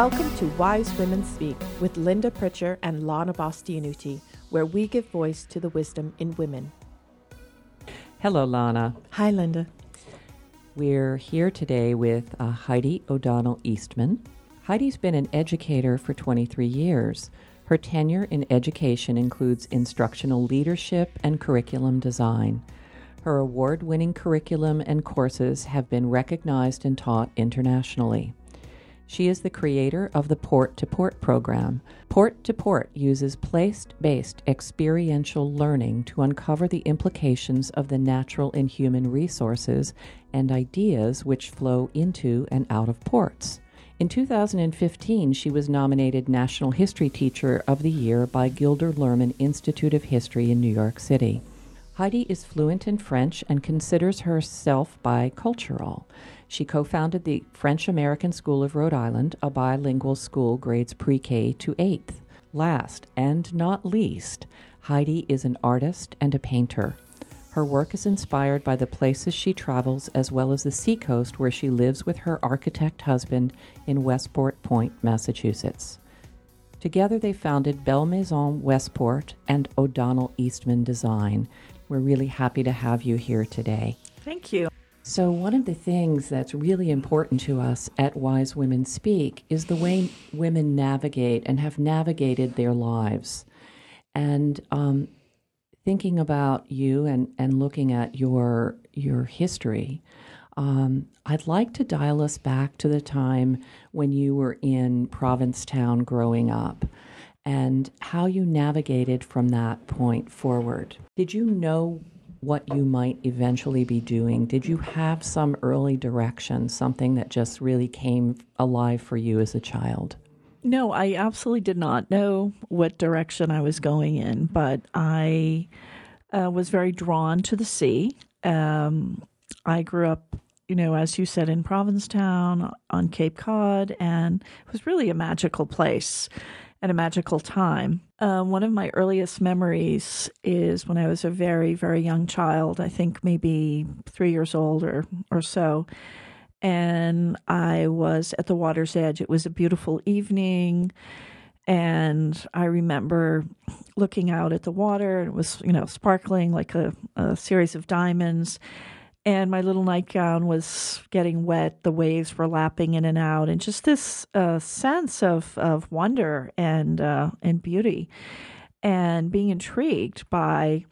Welcome 0.00 0.34
to 0.38 0.46
Wise 0.56 0.90
Women 0.96 1.22
Speak 1.22 1.58
with 1.78 1.94
Linda 1.98 2.30
Pritchard 2.30 2.78
and 2.82 3.06
Lana 3.06 3.34
Bastianuti, 3.34 4.22
where 4.48 4.64
we 4.64 4.88
give 4.88 5.04
voice 5.10 5.44
to 5.50 5.60
the 5.60 5.68
wisdom 5.68 6.14
in 6.18 6.34
women. 6.36 6.72
Hello, 8.20 8.46
Lana. 8.46 8.96
Hi, 9.10 9.30
Linda. 9.30 9.66
We're 10.74 11.18
here 11.18 11.50
today 11.50 11.94
with 11.94 12.34
uh, 12.40 12.50
Heidi 12.50 13.02
O'Donnell 13.10 13.60
Eastman. 13.62 14.24
Heidi's 14.62 14.96
been 14.96 15.14
an 15.14 15.28
educator 15.34 15.98
for 15.98 16.14
23 16.14 16.64
years. 16.64 17.28
Her 17.66 17.76
tenure 17.76 18.24
in 18.30 18.46
education 18.48 19.18
includes 19.18 19.66
instructional 19.66 20.44
leadership 20.44 21.18
and 21.22 21.38
curriculum 21.38 22.00
design. 22.00 22.62
Her 23.24 23.36
award 23.36 23.82
winning 23.82 24.14
curriculum 24.14 24.80
and 24.80 25.04
courses 25.04 25.64
have 25.64 25.90
been 25.90 26.08
recognized 26.08 26.86
and 26.86 26.96
taught 26.96 27.28
internationally. 27.36 28.32
She 29.12 29.26
is 29.26 29.40
the 29.40 29.50
creator 29.50 30.08
of 30.14 30.28
the 30.28 30.36
Port 30.36 30.76
to 30.76 30.86
Port 30.86 31.20
program. 31.20 31.80
Port 32.08 32.44
to 32.44 32.54
Port 32.54 32.90
uses 32.94 33.34
place 33.34 33.84
based 34.00 34.40
experiential 34.46 35.52
learning 35.52 36.04
to 36.04 36.22
uncover 36.22 36.68
the 36.68 36.84
implications 36.84 37.70
of 37.70 37.88
the 37.88 37.98
natural 37.98 38.52
and 38.52 38.70
human 38.70 39.10
resources 39.10 39.94
and 40.32 40.52
ideas 40.52 41.24
which 41.24 41.50
flow 41.50 41.90
into 41.92 42.46
and 42.52 42.66
out 42.70 42.88
of 42.88 43.00
ports. 43.00 43.58
In 43.98 44.08
2015, 44.08 45.32
she 45.32 45.50
was 45.50 45.68
nominated 45.68 46.28
National 46.28 46.70
History 46.70 47.08
Teacher 47.08 47.64
of 47.66 47.82
the 47.82 47.90
Year 47.90 48.28
by 48.28 48.48
Gilder 48.48 48.92
Lehrman 48.92 49.34
Institute 49.40 49.92
of 49.92 50.04
History 50.04 50.52
in 50.52 50.60
New 50.60 50.72
York 50.72 51.00
City. 51.00 51.42
Heidi 52.00 52.24
is 52.30 52.46
fluent 52.46 52.88
in 52.88 52.96
French 52.96 53.44
and 53.46 53.62
considers 53.62 54.20
herself 54.20 54.98
bicultural. 55.04 56.04
She 56.48 56.64
co 56.64 56.82
founded 56.82 57.24
the 57.24 57.44
French 57.52 57.88
American 57.88 58.32
School 58.32 58.62
of 58.62 58.74
Rhode 58.74 58.94
Island, 58.94 59.36
a 59.42 59.50
bilingual 59.50 60.14
school 60.14 60.56
grades 60.56 60.94
pre 60.94 61.18
K 61.18 61.52
to 61.58 61.74
8th. 61.74 62.22
Last 62.54 63.06
and 63.18 63.52
not 63.52 63.84
least, 63.84 64.46
Heidi 64.80 65.26
is 65.28 65.44
an 65.44 65.58
artist 65.62 66.16
and 66.22 66.34
a 66.34 66.38
painter. 66.38 66.96
Her 67.50 67.66
work 67.66 67.92
is 67.92 68.06
inspired 68.06 68.64
by 68.64 68.76
the 68.76 68.86
places 68.86 69.34
she 69.34 69.52
travels 69.52 70.08
as 70.14 70.32
well 70.32 70.52
as 70.52 70.62
the 70.62 70.70
seacoast 70.70 71.38
where 71.38 71.50
she 71.50 71.68
lives 71.68 72.06
with 72.06 72.16
her 72.20 72.42
architect 72.42 73.02
husband 73.02 73.52
in 73.86 74.04
Westport 74.04 74.62
Point, 74.62 74.94
Massachusetts. 75.02 75.98
Together 76.80 77.18
they 77.18 77.34
founded 77.34 77.84
Belle 77.84 78.06
Maison 78.06 78.62
Westport 78.62 79.34
and 79.46 79.68
O'Donnell 79.76 80.32
Eastman 80.38 80.82
Design, 80.82 81.46
we're 81.90 81.98
really 81.98 82.28
happy 82.28 82.62
to 82.62 82.70
have 82.70 83.02
you 83.02 83.16
here 83.16 83.44
today. 83.44 83.98
Thank 84.20 84.52
you. 84.52 84.68
So, 85.02 85.30
one 85.30 85.54
of 85.54 85.64
the 85.64 85.74
things 85.74 86.28
that's 86.28 86.54
really 86.54 86.90
important 86.90 87.40
to 87.42 87.60
us 87.60 87.90
at 87.98 88.16
Wise 88.16 88.54
Women 88.54 88.84
Speak 88.84 89.44
is 89.48 89.64
the 89.64 89.74
way 89.74 90.10
women 90.32 90.76
navigate 90.76 91.42
and 91.46 91.58
have 91.58 91.78
navigated 91.78 92.54
their 92.54 92.72
lives. 92.72 93.44
And 94.14 94.60
um, 94.70 95.08
thinking 95.84 96.18
about 96.18 96.70
you 96.70 97.06
and, 97.06 97.32
and 97.38 97.58
looking 97.58 97.92
at 97.92 98.14
your, 98.14 98.76
your 98.92 99.24
history, 99.24 100.00
um, 100.56 101.08
I'd 101.26 101.48
like 101.48 101.72
to 101.74 101.84
dial 101.84 102.22
us 102.22 102.38
back 102.38 102.76
to 102.78 102.88
the 102.88 103.00
time 103.00 103.64
when 103.90 104.12
you 104.12 104.36
were 104.36 104.58
in 104.62 105.08
Provincetown 105.08 106.00
growing 106.00 106.50
up 106.50 106.84
and 107.44 107.90
how 108.00 108.26
you 108.26 108.44
navigated 108.44 109.24
from 109.24 109.48
that 109.48 109.86
point 109.86 110.30
forward. 110.30 110.96
Did 111.16 111.32
you 111.32 111.46
know 111.46 112.00
what 112.40 112.62
you 112.74 112.84
might 112.84 113.18
eventually 113.24 113.84
be 113.84 114.00
doing? 114.00 114.46
Did 114.46 114.66
you 114.66 114.78
have 114.78 115.22
some 115.22 115.56
early 115.62 115.96
direction, 115.96 116.68
something 116.68 117.14
that 117.14 117.28
just 117.28 117.60
really 117.60 117.88
came 117.88 118.36
alive 118.58 119.02
for 119.02 119.16
you 119.16 119.40
as 119.40 119.54
a 119.54 119.60
child? 119.60 120.16
No, 120.62 120.92
I 120.92 121.14
absolutely 121.14 121.60
did 121.60 121.78
not 121.78 122.10
know 122.10 122.52
what 122.68 122.98
direction 122.98 123.50
I 123.50 123.60
was 123.62 123.80
going 123.80 124.16
in, 124.16 124.46
but 124.46 124.82
I 124.92 125.68
uh, 126.32 126.50
was 126.50 126.68
very 126.68 126.92
drawn 126.92 127.40
to 127.42 127.56
the 127.56 127.64
sea. 127.64 128.16
Um, 128.44 129.22
I 129.64 129.82
grew 129.82 130.08
up, 130.08 130.36
you 130.68 130.76
know, 130.76 130.94
as 130.94 131.18
you 131.18 131.26
said, 131.26 131.48
in 131.48 131.62
Provincetown 131.62 132.72
on 132.90 133.08
Cape 133.08 133.36
Cod, 133.36 133.96
and 133.98 134.42
it 134.66 134.72
was 134.72 134.86
really 134.86 135.10
a 135.10 135.14
magical 135.14 135.66
place 135.66 136.28
and 136.82 136.90
a 136.90 136.94
magical 136.94 137.40
time. 137.40 138.00
Uh, 138.18 138.42
one 138.42 138.62
of 138.62 138.72
my 138.72 138.90
earliest 138.94 139.40
memories 139.40 140.30
is 140.42 140.86
when 140.86 140.96
I 140.96 141.06
was 141.06 141.24
a 141.24 141.30
very, 141.30 141.74
very 141.74 142.00
young 142.00 142.26
child, 142.26 142.80
I 142.80 142.88
think 142.88 143.22
maybe 143.22 143.86
three 144.06 144.30
years 144.30 144.54
old 144.54 144.82
or, 144.82 145.04
or 145.30 145.42
so. 145.42 145.86
And 146.62 147.38
I 147.48 147.88
was 147.88 148.34
at 148.38 148.46
the 148.46 148.54
water's 148.54 148.96
edge. 148.96 149.20
It 149.20 149.28
was 149.28 149.46
a 149.46 149.50
beautiful 149.50 150.00
evening. 150.04 150.92
And 151.66 152.46
I 152.52 152.64
remember 152.64 153.44
looking 153.96 154.30
out 154.30 154.52
at 154.52 154.62
the 154.62 154.72
water. 154.72 155.22
It 155.22 155.32
was, 155.32 155.60
you 155.64 155.72
know, 155.72 155.86
sparkling 155.86 156.52
like 156.52 156.74
a, 156.74 156.94
a 157.16 157.36
series 157.36 157.74
of 157.74 157.86
diamonds 157.86 158.58
and 159.24 159.50
my 159.50 159.60
little 159.60 159.84
nightgown 159.84 160.46
was 160.46 161.02
getting 161.10 161.44
wet. 161.44 161.82
The 161.82 161.92
waves 161.92 162.38
were 162.38 162.48
lapping 162.48 162.94
in 162.94 163.04
and 163.04 163.18
out, 163.18 163.48
and 163.48 163.60
just 163.60 163.84
this 163.84 164.26
uh, 164.34 164.58
sense 164.58 165.22
of 165.22 165.56
of 165.58 165.90
wonder 165.90 166.50
and 166.56 167.00
uh, 167.00 167.30
and 167.42 167.62
beauty, 167.62 168.08
and 168.82 169.30
being 169.30 169.50
intrigued 169.50 170.28
by 170.30 170.84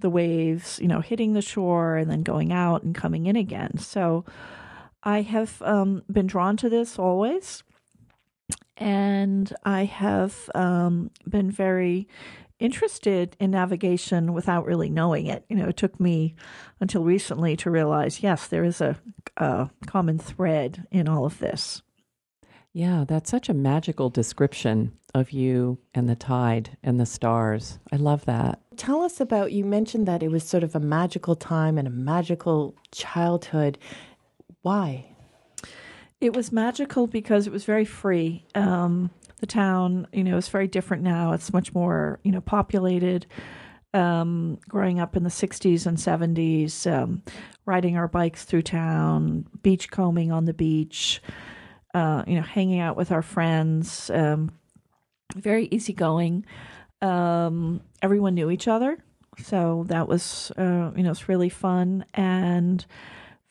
the 0.00 0.10
waves, 0.10 0.78
you 0.80 0.88
know, 0.88 1.00
hitting 1.00 1.32
the 1.32 1.42
shore 1.42 1.96
and 1.96 2.10
then 2.10 2.22
going 2.22 2.52
out 2.52 2.82
and 2.82 2.94
coming 2.94 3.26
in 3.26 3.36
again. 3.36 3.78
So, 3.78 4.24
I 5.02 5.22
have 5.22 5.60
um, 5.62 6.02
been 6.10 6.26
drawn 6.26 6.56
to 6.58 6.68
this 6.68 6.98
always, 6.98 7.62
and 8.76 9.52
I 9.64 9.84
have 9.84 10.50
um, 10.54 11.10
been 11.28 11.50
very 11.50 12.08
interested 12.62 13.36
in 13.40 13.50
navigation 13.50 14.32
without 14.32 14.64
really 14.64 14.88
knowing 14.88 15.26
it. 15.26 15.44
You 15.48 15.56
know, 15.56 15.68
it 15.68 15.76
took 15.76 15.98
me 15.98 16.36
until 16.80 17.02
recently 17.02 17.56
to 17.56 17.70
realize 17.70 18.22
yes, 18.22 18.46
there 18.46 18.64
is 18.64 18.80
a, 18.80 18.96
a 19.36 19.68
common 19.86 20.18
thread 20.18 20.86
in 20.90 21.08
all 21.08 21.24
of 21.24 21.38
this. 21.38 21.82
Yeah, 22.72 23.04
that's 23.06 23.30
such 23.30 23.48
a 23.48 23.54
magical 23.54 24.08
description 24.08 24.92
of 25.14 25.32
you 25.32 25.78
and 25.94 26.08
the 26.08 26.16
tide 26.16 26.76
and 26.82 26.98
the 26.98 27.04
stars. 27.04 27.78
I 27.92 27.96
love 27.96 28.24
that. 28.24 28.60
Tell 28.76 29.02
us 29.02 29.20
about 29.20 29.52
you 29.52 29.64
mentioned 29.64 30.08
that 30.08 30.22
it 30.22 30.30
was 30.30 30.44
sort 30.44 30.62
of 30.62 30.74
a 30.74 30.80
magical 30.80 31.36
time 31.36 31.76
and 31.76 31.86
a 31.86 31.90
magical 31.90 32.74
childhood. 32.90 33.76
Why? 34.62 35.06
It 36.20 36.34
was 36.34 36.52
magical 36.52 37.06
because 37.06 37.46
it 37.46 37.52
was 37.52 37.64
very 37.64 37.84
free. 37.84 38.46
Um, 38.54 39.10
the 39.42 39.46
town, 39.46 40.06
you 40.12 40.22
know, 40.22 40.36
is 40.36 40.48
very 40.48 40.68
different 40.68 41.02
now. 41.02 41.32
It's 41.32 41.52
much 41.52 41.74
more, 41.74 42.20
you 42.22 42.30
know, 42.30 42.40
populated. 42.40 43.26
Um, 43.92 44.58
growing 44.68 45.00
up 45.00 45.16
in 45.16 45.24
the 45.24 45.28
60s 45.28 45.84
and 45.84 45.98
70s, 45.98 46.90
um, 46.90 47.22
riding 47.66 47.98
our 47.98 48.08
bikes 48.08 48.44
through 48.44 48.62
town, 48.62 49.44
beach 49.62 49.90
combing 49.90 50.30
on 50.32 50.46
the 50.46 50.54
beach, 50.54 51.20
uh, 51.92 52.22
you 52.26 52.36
know, 52.36 52.42
hanging 52.42 52.78
out 52.78 52.96
with 52.96 53.10
our 53.10 53.20
friends, 53.20 54.08
um, 54.10 54.52
very 55.34 55.66
easygoing. 55.66 56.46
Um, 57.02 57.82
everyone 58.00 58.34
knew 58.34 58.48
each 58.48 58.68
other, 58.68 58.96
so 59.42 59.84
that 59.88 60.06
was, 60.06 60.52
uh, 60.56 60.92
you 60.96 61.02
know, 61.02 61.10
it's 61.10 61.28
really 61.28 61.50
fun. 61.50 62.06
And 62.14 62.86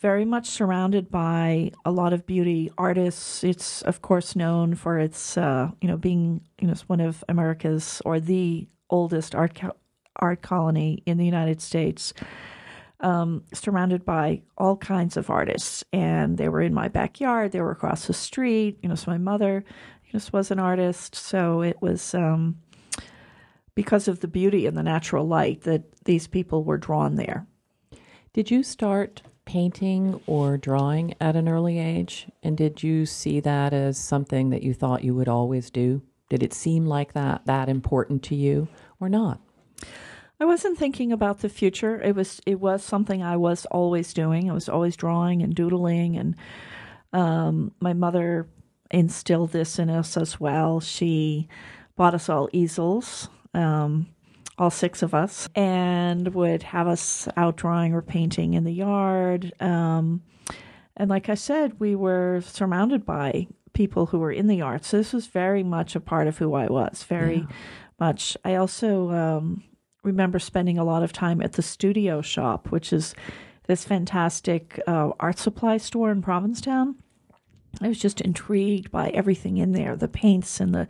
very 0.01 0.25
much 0.25 0.47
surrounded 0.47 1.11
by 1.11 1.71
a 1.85 1.91
lot 1.91 2.11
of 2.11 2.25
beauty 2.25 2.71
artists. 2.77 3.43
It's 3.43 3.83
of 3.83 4.01
course 4.01 4.35
known 4.35 4.73
for 4.73 4.97
its 4.97 5.37
uh, 5.37 5.69
you 5.79 5.87
know 5.87 5.97
being 5.97 6.41
you 6.59 6.67
know 6.67 6.73
one 6.87 6.99
of 6.99 7.23
America's 7.29 8.01
or 8.03 8.19
the 8.19 8.67
oldest 8.89 9.35
art 9.35 9.55
co- 9.55 9.75
art 10.15 10.41
colony 10.41 11.03
in 11.05 11.17
the 11.17 11.25
United 11.25 11.61
States. 11.61 12.13
Um, 12.99 13.43
surrounded 13.51 14.05
by 14.05 14.43
all 14.59 14.77
kinds 14.77 15.17
of 15.17 15.31
artists, 15.31 15.83
and 15.91 16.37
they 16.37 16.49
were 16.49 16.61
in 16.61 16.73
my 16.73 16.87
backyard. 16.87 17.51
They 17.51 17.61
were 17.61 17.71
across 17.71 18.05
the 18.05 18.13
street. 18.13 18.77
You 18.83 18.89
know, 18.89 18.95
so 18.95 19.09
my 19.09 19.17
mother, 19.17 19.63
you 20.05 20.19
know, 20.19 20.25
was 20.31 20.51
an 20.51 20.59
artist. 20.59 21.15
So 21.15 21.61
it 21.61 21.81
was 21.81 22.13
um, 22.13 22.59
because 23.73 24.07
of 24.07 24.19
the 24.19 24.27
beauty 24.27 24.67
and 24.67 24.77
the 24.77 24.83
natural 24.83 25.27
light 25.27 25.61
that 25.61 26.03
these 26.05 26.27
people 26.27 26.63
were 26.63 26.77
drawn 26.77 27.15
there. 27.15 27.47
Did 28.33 28.51
you 28.51 28.61
start 28.61 29.23
painting 29.45 30.21
or 30.27 30.57
drawing 30.57 31.15
at 31.19 31.35
an 31.35 31.47
early 31.47 31.79
age? 31.79 32.27
And 32.43 32.57
did 32.57 32.83
you 32.83 33.05
see 33.05 33.39
that 33.39 33.73
as 33.73 33.97
something 33.97 34.49
that 34.49 34.63
you 34.63 34.73
thought 34.73 35.03
you 35.03 35.15
would 35.15 35.29
always 35.29 35.69
do? 35.69 36.01
Did 36.29 36.43
it 36.43 36.53
seem 36.53 36.85
like 36.85 37.13
that 37.13 37.45
that 37.45 37.69
important 37.69 38.23
to 38.23 38.35
you 38.35 38.67
or 38.99 39.09
not? 39.09 39.41
I 40.39 40.45
wasn't 40.45 40.77
thinking 40.77 41.11
about 41.11 41.39
the 41.39 41.49
future. 41.49 42.01
It 42.01 42.15
was 42.15 42.41
it 42.45 42.59
was 42.59 42.83
something 42.83 43.21
I 43.21 43.37
was 43.37 43.65
always 43.67 44.13
doing. 44.13 44.49
I 44.49 44.53
was 44.53 44.69
always 44.69 44.95
drawing 44.95 45.43
and 45.43 45.53
doodling, 45.53 46.17
and 46.17 46.35
um, 47.13 47.73
my 47.79 47.93
mother 47.93 48.47
instilled 48.89 49.51
this 49.51 49.77
in 49.77 49.89
us 49.89 50.17
as 50.17 50.39
well. 50.39 50.79
She 50.79 51.47
bought 51.95 52.15
us 52.15 52.29
all 52.29 52.49
easels. 52.51 53.29
Um, 53.53 54.07
all 54.61 54.69
six 54.69 55.01
of 55.01 55.13
us, 55.15 55.49
and 55.55 56.35
would 56.35 56.61
have 56.61 56.87
us 56.87 57.27
out 57.35 57.57
drawing 57.57 57.93
or 57.95 58.01
painting 58.03 58.53
in 58.53 58.63
the 58.63 58.71
yard. 58.71 59.51
Um, 59.59 60.21
and 60.95 61.09
like 61.09 61.29
I 61.29 61.33
said, 61.35 61.79
we 61.79 61.95
were 61.95 62.41
surrounded 62.45 63.03
by 63.03 63.47
people 63.73 64.05
who 64.05 64.19
were 64.19 64.31
in 64.31 64.45
the 64.45 64.61
arts. 64.61 64.89
So 64.89 64.97
this 64.97 65.13
was 65.13 65.25
very 65.25 65.63
much 65.63 65.95
a 65.95 65.99
part 65.99 66.27
of 66.27 66.37
who 66.37 66.53
I 66.53 66.67
was. 66.67 67.03
Very 67.03 67.37
Yeah. 67.39 67.55
much. 67.99 68.37
I 68.45 68.53
also 68.55 69.09
um, 69.09 69.63
remember 70.03 70.37
spending 70.37 70.77
a 70.77 70.83
lot 70.83 71.01
of 71.01 71.11
time 71.11 71.41
at 71.41 71.53
the 71.53 71.63
Studio 71.63 72.21
Shop, 72.21 72.69
which 72.69 72.93
is 72.93 73.15
this 73.65 73.83
fantastic 73.83 74.79
uh, 74.85 75.09
art 75.19 75.39
supply 75.39 75.77
store 75.77 76.11
in 76.11 76.21
Provincetown. 76.21 76.95
I 77.81 77.87
was 77.87 77.99
just 77.99 78.21
intrigued 78.21 78.91
by 78.91 79.09
everything 79.09 79.57
in 79.57 79.71
there, 79.71 79.95
the 79.95 80.07
paints 80.07 80.59
and 80.59 80.73
the 80.73 80.87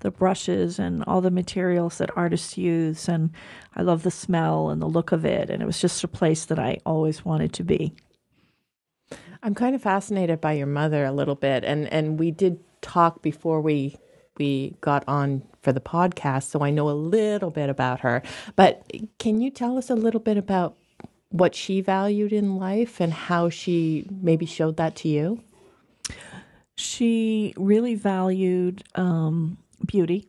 the 0.00 0.10
brushes 0.10 0.78
and 0.78 1.04
all 1.06 1.20
the 1.20 1.30
materials 1.30 1.98
that 1.98 2.16
artists 2.16 2.56
use 2.56 3.06
and 3.06 3.30
I 3.76 3.82
love 3.82 4.02
the 4.02 4.10
smell 4.10 4.70
and 4.70 4.80
the 4.80 4.86
look 4.86 5.12
of 5.12 5.26
it 5.26 5.50
and 5.50 5.62
it 5.62 5.66
was 5.66 5.78
just 5.78 6.02
a 6.02 6.08
place 6.08 6.46
that 6.46 6.58
I 6.58 6.78
always 6.86 7.22
wanted 7.22 7.52
to 7.52 7.62
be. 7.62 7.94
I'm 9.42 9.54
kind 9.54 9.74
of 9.74 9.82
fascinated 9.82 10.40
by 10.40 10.52
your 10.52 10.66
mother 10.66 11.04
a 11.04 11.12
little 11.12 11.34
bit, 11.34 11.64
and 11.64 11.90
and 11.92 12.18
we 12.18 12.30
did 12.30 12.60
talk 12.82 13.22
before 13.22 13.60
we 13.60 13.96
we 14.38 14.76
got 14.80 15.04
on 15.08 15.42
for 15.62 15.72
the 15.72 15.80
podcast, 15.80 16.44
so 16.44 16.62
I 16.62 16.70
know 16.70 16.88
a 16.88 16.92
little 16.92 17.50
bit 17.50 17.70
about 17.70 18.00
her. 18.00 18.22
But 18.56 18.90
can 19.18 19.40
you 19.40 19.50
tell 19.50 19.78
us 19.78 19.90
a 19.90 19.94
little 19.94 20.20
bit 20.20 20.36
about 20.36 20.76
what 21.30 21.54
she 21.54 21.80
valued 21.80 22.32
in 22.32 22.56
life 22.56 23.00
and 23.00 23.12
how 23.12 23.48
she 23.48 24.06
maybe 24.10 24.46
showed 24.46 24.76
that 24.76 24.96
to 24.96 25.08
you? 25.08 25.42
She 26.80 27.52
really 27.56 27.94
valued 27.94 28.82
um, 28.94 29.58
beauty 29.86 30.26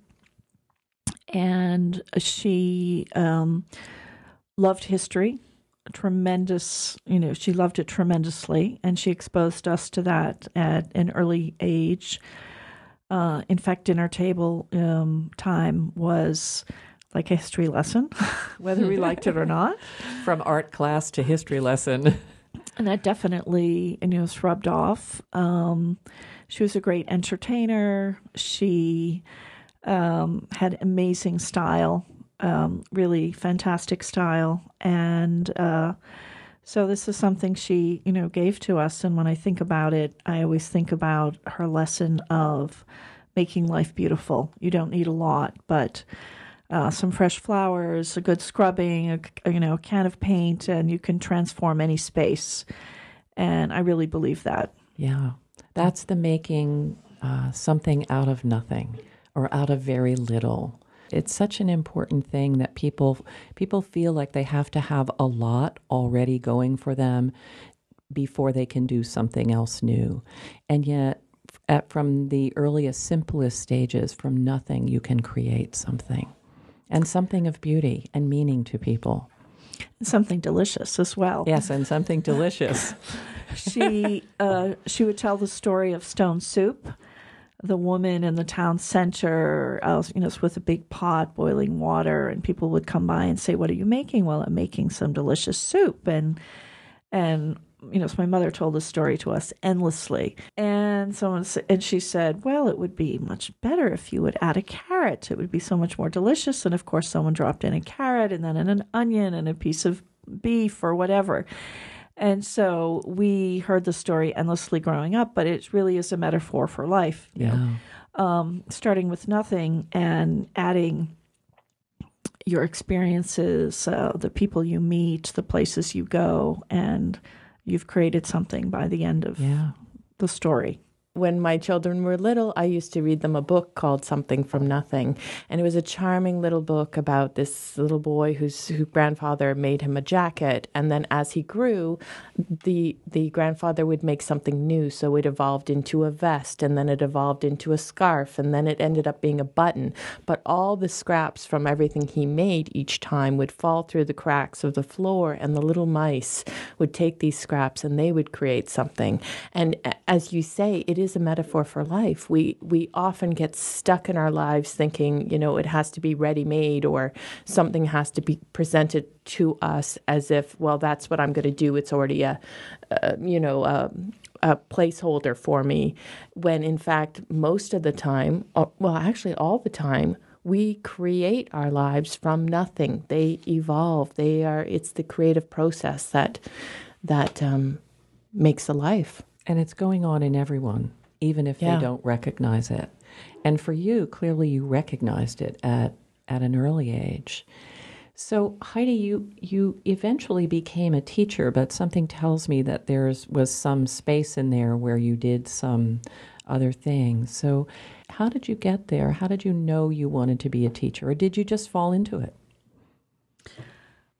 and 1.29 2.01
she 2.17 3.07
um, 3.15 3.65
loved 4.57 4.83
history 4.83 5.39
tremendous 5.93 6.95
you 7.05 7.19
know 7.19 7.33
she 7.33 7.51
loved 7.51 7.79
it 7.79 7.87
tremendously 7.87 8.79
and 8.83 8.99
she 8.99 9.09
exposed 9.09 9.67
us 9.67 9.89
to 9.89 10.01
that 10.01 10.47
at 10.55 10.91
an 10.95 11.09
early 11.11 11.55
age 11.59 12.21
uh, 13.09 13.41
in 13.49 13.57
fact 13.57 13.85
dinner 13.85 14.07
table 14.07 14.67
um, 14.73 15.31
time 15.37 15.91
was 15.95 16.63
like 17.15 17.31
a 17.31 17.35
history 17.35 17.67
lesson 17.67 18.09
whether 18.59 18.85
we 18.85 18.95
liked 18.97 19.25
it 19.25 19.35
or 19.35 19.45
not 19.45 19.75
From 20.23 20.43
art 20.45 20.71
class 20.71 21.09
to 21.11 21.23
history 21.23 21.59
lesson. 21.59 22.15
and 22.77 22.87
that 22.87 23.03
definitely 23.03 23.97
you 24.01 24.07
know 24.07 24.21
was 24.21 24.43
rubbed 24.43 24.67
off. 24.67 25.21
Um, 25.33 25.97
she 26.51 26.63
was 26.63 26.75
a 26.75 26.81
great 26.81 27.05
entertainer. 27.07 28.19
She 28.35 29.23
um, 29.85 30.49
had 30.51 30.77
amazing 30.81 31.39
style, 31.39 32.05
um, 32.41 32.83
really 32.91 33.31
fantastic 33.31 34.03
style, 34.03 34.61
and 34.81 35.49
uh, 35.57 35.93
so 36.65 36.87
this 36.87 37.07
is 37.07 37.15
something 37.15 37.55
she 37.55 38.01
you 38.03 38.11
know 38.11 38.27
gave 38.27 38.59
to 38.61 38.79
us. 38.79 39.05
And 39.05 39.15
when 39.15 39.27
I 39.27 39.33
think 39.33 39.61
about 39.61 39.93
it, 39.93 40.13
I 40.25 40.43
always 40.43 40.67
think 40.67 40.91
about 40.91 41.37
her 41.47 41.67
lesson 41.67 42.19
of 42.29 42.83
making 43.33 43.67
life 43.67 43.95
beautiful. 43.95 44.51
You 44.59 44.71
don't 44.71 44.91
need 44.91 45.07
a 45.07 45.11
lot, 45.13 45.55
but 45.67 46.03
uh, 46.69 46.89
some 46.89 47.11
fresh 47.11 47.39
flowers, 47.39 48.17
a 48.17 48.21
good 48.21 48.41
scrubbing, 48.41 49.09
a, 49.45 49.49
you 49.49 49.61
know, 49.61 49.75
a 49.75 49.77
can 49.77 50.05
of 50.05 50.19
paint, 50.19 50.67
and 50.67 50.91
you 50.91 50.99
can 50.99 51.17
transform 51.17 51.79
any 51.79 51.95
space. 51.95 52.65
And 53.37 53.71
I 53.71 53.79
really 53.79 54.05
believe 54.05 54.43
that. 54.43 54.73
Yeah, 54.97 55.31
that's 55.73 56.03
the 56.03 56.15
making 56.15 56.97
uh, 57.21 57.51
something 57.51 58.09
out 58.09 58.27
of 58.27 58.43
nothing 58.43 58.99
or 59.35 59.53
out 59.53 59.69
of 59.69 59.81
very 59.81 60.15
little. 60.15 60.79
It's 61.11 61.33
such 61.33 61.59
an 61.59 61.69
important 61.69 62.25
thing 62.27 62.57
that 62.59 62.75
people 62.75 63.25
people 63.55 63.81
feel 63.81 64.13
like 64.13 64.31
they 64.31 64.43
have 64.43 64.71
to 64.71 64.79
have 64.79 65.11
a 65.19 65.25
lot 65.25 65.79
already 65.89 66.39
going 66.39 66.77
for 66.77 66.95
them 66.95 67.31
before 68.11 68.51
they 68.51 68.65
can 68.65 68.85
do 68.85 69.03
something 69.03 69.51
else 69.51 69.81
new, 69.83 70.23
and 70.69 70.85
yet. 70.85 71.21
At, 71.69 71.89
from 71.89 72.27
the 72.29 72.51
earliest, 72.57 73.01
simplest 73.01 73.59
stages, 73.61 74.13
from 74.13 74.35
nothing, 74.43 74.89
you 74.89 74.99
can 74.99 75.21
create 75.21 75.73
something 75.73 76.33
and 76.89 77.07
something 77.07 77.47
of 77.47 77.61
beauty 77.61 78.07
and 78.13 78.29
meaning 78.29 78.63
to 78.65 78.77
people. 78.77 79.29
Something 80.03 80.39
delicious 80.39 80.99
as 80.99 81.15
well. 81.15 81.45
Yes, 81.47 81.69
and 81.69 81.87
something 81.87 82.21
delicious. 82.21 82.93
she 83.55 84.23
uh, 84.39 84.73
she 84.85 85.03
would 85.03 85.17
tell 85.17 85.37
the 85.37 85.47
story 85.47 85.93
of 85.93 86.03
Stone 86.03 86.41
Soup, 86.41 86.87
the 87.63 87.77
woman 87.77 88.23
in 88.23 88.35
the 88.35 88.43
town 88.43 88.79
center, 88.79 89.79
uh, 89.83 90.03
you 90.15 90.21
know, 90.21 90.29
with 90.41 90.57
a 90.57 90.61
big 90.61 90.89
pot 90.89 91.35
boiling 91.35 91.79
water, 91.79 92.27
and 92.27 92.43
people 92.43 92.69
would 92.71 92.87
come 92.87 93.07
by 93.07 93.25
and 93.25 93.39
say, 93.39 93.55
"What 93.55 93.69
are 93.69 93.75
you 93.75 93.85
making?" 93.85 94.25
Well, 94.25 94.41
I'm 94.41 94.53
making 94.53 94.89
some 94.89 95.13
delicious 95.13 95.57
soup, 95.57 96.07
and 96.07 96.39
and 97.11 97.59
you 97.91 97.99
know, 97.99 98.05
so 98.05 98.15
my 98.17 98.27
mother 98.27 98.51
told 98.51 98.75
the 98.75 98.81
story 98.81 99.17
to 99.19 99.31
us 99.31 99.53
endlessly, 99.63 100.35
and 100.55 101.15
someone 101.15 101.45
and 101.67 101.83
she 101.83 101.99
said, 101.99 102.43
"Well, 102.43 102.67
it 102.67 102.77
would 102.77 102.95
be 102.95 103.17
much 103.17 103.51
better 103.61 103.87
if 103.87 104.13
you 104.13 104.21
would 104.21 104.37
add 104.41 104.57
a 104.57 104.61
carrot. 104.61 105.31
It 105.31 105.37
would 105.37 105.51
be 105.51 105.59
so 105.59 105.77
much 105.77 105.97
more 105.97 106.09
delicious." 106.09 106.65
And 106.65 106.75
of 106.75 106.85
course, 106.85 107.09
someone 107.09 107.33
dropped 107.33 107.63
in 107.63 107.73
a 107.73 107.81
carrot, 107.81 108.31
and 108.31 108.43
then 108.43 108.57
an 108.57 108.83
onion, 108.93 109.33
and 109.33 109.47
a 109.49 109.53
piece 109.53 109.85
of 109.85 110.03
beef 110.41 110.83
or 110.83 110.95
whatever. 110.95 111.45
And 112.17 112.45
so 112.45 113.01
we 113.05 113.59
heard 113.59 113.83
the 113.85 113.93
story 113.93 114.35
endlessly 114.35 114.79
growing 114.79 115.15
up, 115.15 115.33
but 115.33 115.47
it 115.47 115.73
really 115.73 115.97
is 115.97 116.11
a 116.11 116.17
metaphor 116.17 116.67
for 116.67 116.87
life. 116.87 117.29
You 117.33 117.47
know, 117.47 117.53
Yeah. 117.53 117.75
um, 118.15 118.63
starting 118.69 119.09
with 119.09 119.27
nothing 119.27 119.87
and 119.91 120.47
adding 120.55 121.15
your 122.45 122.63
experiences, 122.63 123.87
uh, 123.87 124.11
the 124.15 124.29
people 124.29 124.63
you 124.63 124.79
meet, 124.79 125.31
the 125.35 125.43
places 125.43 125.95
you 125.95 126.03
go, 126.05 126.61
and 126.69 127.19
you've 127.65 127.87
created 127.87 128.25
something 128.25 128.69
by 128.69 128.87
the 128.87 129.03
end 129.03 129.25
of 129.25 129.39
Yeah. 129.39 129.71
the 130.17 130.27
story. 130.27 130.79
When 131.13 131.41
my 131.41 131.57
children 131.57 132.03
were 132.03 132.17
little, 132.17 132.53
I 132.55 132.63
used 132.63 132.93
to 132.93 133.01
read 133.01 133.19
them 133.19 133.35
a 133.35 133.41
book 133.41 133.75
called 133.75 134.05
Something 134.05 134.45
from 134.45 134.65
Nothing. 134.65 135.17
And 135.49 135.59
it 135.59 135.63
was 135.65 135.75
a 135.75 135.81
charming 135.81 136.39
little 136.39 136.61
book 136.61 136.95
about 136.95 137.35
this 137.35 137.77
little 137.77 137.99
boy 137.99 138.33
whose 138.33 138.71
grandfather 138.93 139.53
made 139.53 139.81
him 139.81 139.97
a 139.97 140.01
jacket. 140.01 140.69
And 140.73 140.89
then 140.89 141.05
as 141.11 141.33
he 141.33 141.41
grew, 141.41 141.99
the 142.63 142.97
the 143.05 143.29
grandfather 143.29 143.85
would 143.85 144.03
make 144.03 144.21
something 144.21 144.65
new. 144.65 144.89
So 144.89 145.17
it 145.17 145.25
evolved 145.25 145.69
into 145.69 146.05
a 146.05 146.11
vest 146.11 146.63
and 146.63 146.77
then 146.77 146.87
it 146.87 147.01
evolved 147.01 147.43
into 147.43 147.73
a 147.73 147.77
scarf 147.77 148.39
and 148.39 148.53
then 148.53 148.65
it 148.65 148.79
ended 148.79 149.05
up 149.05 149.19
being 149.19 149.41
a 149.41 149.43
button. 149.43 149.93
But 150.25 150.41
all 150.45 150.77
the 150.77 150.87
scraps 150.87 151.45
from 151.45 151.67
everything 151.67 152.07
he 152.07 152.25
made 152.25 152.69
each 152.71 153.01
time 153.01 153.35
would 153.35 153.51
fall 153.51 153.83
through 153.83 154.05
the 154.05 154.13
cracks 154.13 154.63
of 154.63 154.75
the 154.75 154.83
floor 154.83 155.33
and 155.33 155.57
the 155.57 155.61
little 155.61 155.85
mice 155.85 156.45
would 156.77 156.93
take 156.93 157.19
these 157.19 157.37
scraps 157.37 157.83
and 157.83 157.99
they 157.99 158.13
would 158.13 158.31
create 158.31 158.69
something. 158.69 159.19
And 159.51 159.75
as 160.07 160.31
you 160.31 160.41
say, 160.41 160.85
it 160.87 161.00
is 161.01 161.15
a 161.15 161.19
metaphor 161.19 161.63
for 161.63 161.83
life. 161.83 162.29
We 162.29 162.57
we 162.61 162.89
often 162.93 163.31
get 163.31 163.55
stuck 163.55 164.09
in 164.09 164.17
our 164.17 164.31
lives 164.31 164.73
thinking, 164.73 165.29
you 165.29 165.39
know, 165.39 165.57
it 165.57 165.65
has 165.65 165.91
to 165.91 165.99
be 165.99 166.15
ready 166.15 166.45
made 166.45 166.85
or 166.85 167.13
something 167.45 167.85
has 167.85 168.11
to 168.11 168.21
be 168.21 168.39
presented 168.53 169.05
to 169.25 169.57
us 169.61 169.97
as 170.07 170.31
if, 170.31 170.59
well, 170.59 170.77
that's 170.77 171.09
what 171.09 171.19
I'm 171.19 171.33
going 171.33 171.43
to 171.43 171.51
do. 171.51 171.75
It's 171.75 171.93
already 171.93 172.23
a, 172.23 172.39
uh, 172.89 173.13
you 173.19 173.39
know, 173.39 173.63
a, 173.65 173.91
a 174.41 174.55
placeholder 174.55 175.37
for 175.37 175.63
me. 175.63 175.95
When 176.33 176.63
in 176.63 176.77
fact, 176.77 177.21
most 177.29 177.73
of 177.73 177.83
the 177.83 177.91
time, 177.91 178.45
uh, 178.55 178.65
well, 178.79 178.95
actually, 178.95 179.35
all 179.35 179.59
the 179.59 179.69
time. 179.69 180.17
We 180.43 180.75
create 180.75 181.49
our 181.53 181.69
lives 181.69 182.15
from 182.15 182.47
nothing. 182.47 183.03
They 183.09 183.39
evolve. 183.47 184.15
They 184.15 184.43
are. 184.43 184.63
It's 184.63 184.93
the 184.93 185.03
creative 185.03 185.51
process 185.51 186.07
that 186.07 186.39
that 187.03 187.43
um, 187.43 187.77
makes 188.33 188.67
a 188.67 188.73
life. 188.73 189.21
And 189.51 189.59
it's 189.59 189.73
going 189.73 190.05
on 190.05 190.23
in 190.23 190.33
everyone, 190.33 190.93
even 191.19 191.45
if 191.45 191.61
Yeah. 191.61 191.75
they 191.75 191.81
don't 191.81 192.03
recognize 192.05 192.71
it. 192.71 192.89
And 193.43 193.59
for 193.59 193.73
you, 193.73 194.07
clearly 194.07 194.47
you 194.47 194.65
recognized 194.65 195.41
it 195.41 195.59
at, 195.61 195.93
at 196.29 196.41
an 196.41 196.55
early 196.55 196.89
age. 196.89 197.45
So 198.15 198.55
Heidi, 198.61 198.93
you 198.93 199.29
you 199.41 199.81
eventually 199.83 200.47
became 200.47 200.93
a 200.93 201.01
teacher, 201.01 201.51
but 201.51 201.73
something 201.73 202.07
tells 202.07 202.47
me 202.47 202.61
that 202.61 202.87
there 202.87 203.13
was 203.29 203.53
some 203.53 203.87
space 203.87 204.37
in 204.37 204.51
there 204.51 204.77
where 204.77 204.95
you 204.95 205.17
did 205.17 205.49
some 205.49 205.99
other 206.47 206.71
things. 206.71 207.35
So 207.35 207.67
how 208.09 208.29
did 208.29 208.47
you 208.47 208.55
get 208.55 208.87
there? 208.87 209.11
How 209.11 209.27
did 209.27 209.43
you 209.43 209.51
know 209.51 209.89
you 209.89 210.07
wanted 210.07 210.39
to 210.39 210.49
be 210.49 210.65
a 210.65 210.69
teacher, 210.69 211.09
or 211.09 211.13
did 211.13 211.35
you 211.35 211.43
just 211.43 211.69
fall 211.69 211.91
into 211.91 212.19
it? 212.19 212.33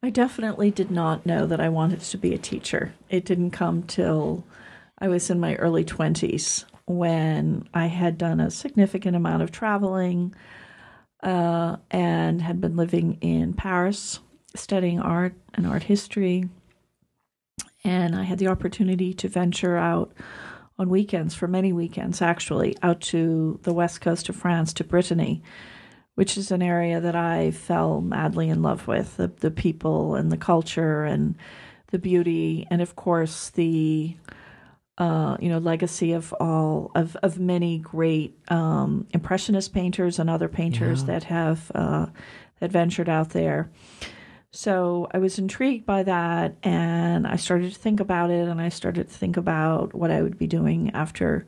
I 0.04 0.10
definitely 0.10 0.72
did 0.72 0.92
not 0.92 1.26
know 1.26 1.46
that 1.46 1.62
I 1.62 1.70
wanted 1.70 2.02
to 2.02 2.18
be 2.18 2.34
a 2.34 2.38
teacher. 2.38 2.94
It 3.10 3.24
didn't 3.24 3.52
come 3.52 3.84
till 3.84 4.44
I 5.02 5.08
was 5.08 5.30
in 5.30 5.40
my 5.40 5.56
early 5.56 5.84
20s 5.84 6.66
when 6.86 7.68
I 7.74 7.88
had 7.88 8.18
done 8.18 8.40
a 8.40 8.52
significant 8.52 9.16
amount 9.16 9.44
of 9.44 9.52
traveling 9.52 10.34
uh, 11.24 11.78
and 11.90 12.42
had 12.42 12.62
been 12.62 12.76
living 12.78 13.18
in 13.22 13.54
Paris 13.54 14.20
studying 14.56 15.00
art 15.00 15.34
and 15.54 15.66
art 15.66 15.84
history. 15.84 16.48
And 17.84 18.16
I 18.16 18.24
had 18.24 18.38
the 18.38 18.48
opportunity 18.48 19.14
to 19.16 19.28
venture 19.28 19.76
out 19.76 20.14
on 20.78 20.90
weekends, 20.90 21.34
for 21.34 21.48
many 21.48 21.74
weekends 21.74 22.22
actually, 22.22 22.78
out 22.84 23.02
to 23.02 23.60
the 23.64 23.74
west 23.74 24.02
coast 24.02 24.30
of 24.30 24.36
France, 24.36 24.72
to 24.74 24.84
Brittany 24.84 25.42
which 26.16 26.38
is 26.38 26.52
an 26.52 26.62
area 26.62 27.00
that 27.00 27.16
I 27.16 27.52
fell 27.52 28.02
madly 28.02 28.50
in 28.50 28.62
love 28.62 28.88
with 28.88 29.18
the, 29.18 29.28
the 29.28 29.52
people 29.52 30.16
and 30.16 30.32
the 30.32 30.38
culture 30.38 31.04
and 31.04 31.36
the 31.88 32.00
beauty, 32.00 32.68
and 32.70 32.82
of 32.82 32.96
course, 32.96 33.50
the 33.50 34.16
uh, 35.04 35.36
you 35.44 35.50
know, 35.50 35.58
legacy 35.58 36.12
of 36.14 36.34
all 36.40 36.92
of, 37.02 37.16
of 37.24 37.40
many 37.40 37.80
great 37.80 38.32
um, 38.50 39.08
impressionist 39.14 39.74
painters 39.74 40.20
and 40.20 40.30
other 40.30 40.48
painters 40.48 41.00
Yeah. 41.02 41.08
that 41.12 41.24
have 41.26 41.60
uh, 41.74 42.06
that 42.60 42.72
ventured 42.72 43.10
out 43.10 43.30
there. 43.32 43.70
So 44.52 45.08
I 45.14 45.18
was 45.18 45.40
intrigued 45.40 45.86
by 45.86 46.04
that, 46.04 46.56
and 46.62 47.26
I 47.26 47.38
started 47.38 47.74
to 47.74 47.80
think 47.80 48.00
about 48.00 48.30
it, 48.30 48.48
and 48.48 48.60
I 48.62 48.70
started 48.70 49.10
to 49.10 49.18
think 49.18 49.38
about 49.38 49.94
what 49.94 50.12
I 50.12 50.22
would 50.22 50.38
be 50.38 50.48
doing 50.48 50.92
after 50.94 51.46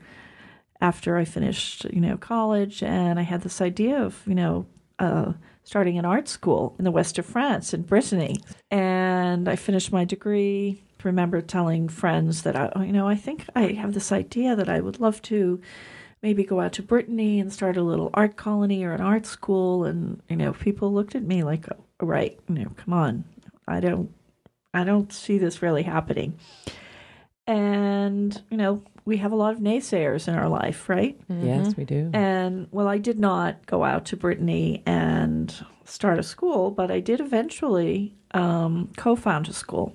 after 0.80 1.16
I 1.16 1.24
finished, 1.24 1.84
you 1.92 2.00
know, 2.00 2.16
college, 2.16 2.82
and 2.82 3.18
I 3.18 3.22
had 3.22 3.42
this 3.42 3.60
idea 3.60 4.02
of, 4.02 4.22
you 4.26 4.34
know, 4.34 4.66
uh, 4.98 5.32
starting 5.62 5.98
an 5.98 6.04
art 6.04 6.28
school 6.28 6.74
in 6.78 6.84
the 6.84 6.90
west 6.90 7.18
of 7.18 7.24
France, 7.26 7.72
in 7.72 7.82
Brittany, 7.82 8.36
and 8.70 9.48
I 9.48 9.56
finished 9.56 9.92
my 9.92 10.04
degree. 10.04 10.82
Remember 11.04 11.40
telling 11.40 11.88
friends 11.88 12.42
that 12.42 12.56
I, 12.56 12.84
you 12.84 12.92
know, 12.92 13.06
I 13.06 13.14
think 13.16 13.46
I 13.54 13.68
have 13.72 13.94
this 13.94 14.10
idea 14.12 14.56
that 14.56 14.68
I 14.68 14.80
would 14.80 15.00
love 15.00 15.20
to 15.22 15.60
maybe 16.22 16.44
go 16.44 16.60
out 16.60 16.72
to 16.72 16.82
Brittany 16.82 17.38
and 17.38 17.52
start 17.52 17.76
a 17.76 17.82
little 17.82 18.10
art 18.14 18.36
colony 18.36 18.82
or 18.84 18.92
an 18.92 19.00
art 19.00 19.26
school, 19.26 19.84
and 19.84 20.22
you 20.28 20.36
know, 20.36 20.52
people 20.54 20.92
looked 20.92 21.14
at 21.14 21.22
me 21.22 21.42
like, 21.42 21.66
oh, 21.70 22.06
right, 22.06 22.38
you 22.48 22.54
know, 22.56 22.70
come 22.76 22.94
on, 22.94 23.24
I 23.68 23.80
don't, 23.80 24.10
I 24.72 24.84
don't 24.84 25.12
see 25.12 25.38
this 25.38 25.62
really 25.62 25.82
happening. 25.82 26.38
And 27.46 28.40
you 28.50 28.56
know, 28.56 28.82
we 29.04 29.18
have 29.18 29.32
a 29.32 29.36
lot 29.36 29.52
of 29.52 29.60
naysayers 29.60 30.28
in 30.28 30.34
our 30.34 30.48
life, 30.48 30.88
right? 30.88 31.20
Yes, 31.28 31.76
we 31.76 31.84
do. 31.84 32.10
And 32.14 32.68
well, 32.70 32.88
I 32.88 32.96
did 32.96 33.18
not 33.18 33.66
go 33.66 33.84
out 33.84 34.06
to 34.06 34.16
Brittany 34.16 34.82
and 34.86 35.54
start 35.84 36.18
a 36.18 36.22
school, 36.22 36.70
but 36.70 36.90
I 36.90 37.00
did 37.00 37.20
eventually 37.20 38.14
um, 38.32 38.90
co 38.96 39.14
found 39.14 39.48
a 39.48 39.52
school. 39.52 39.94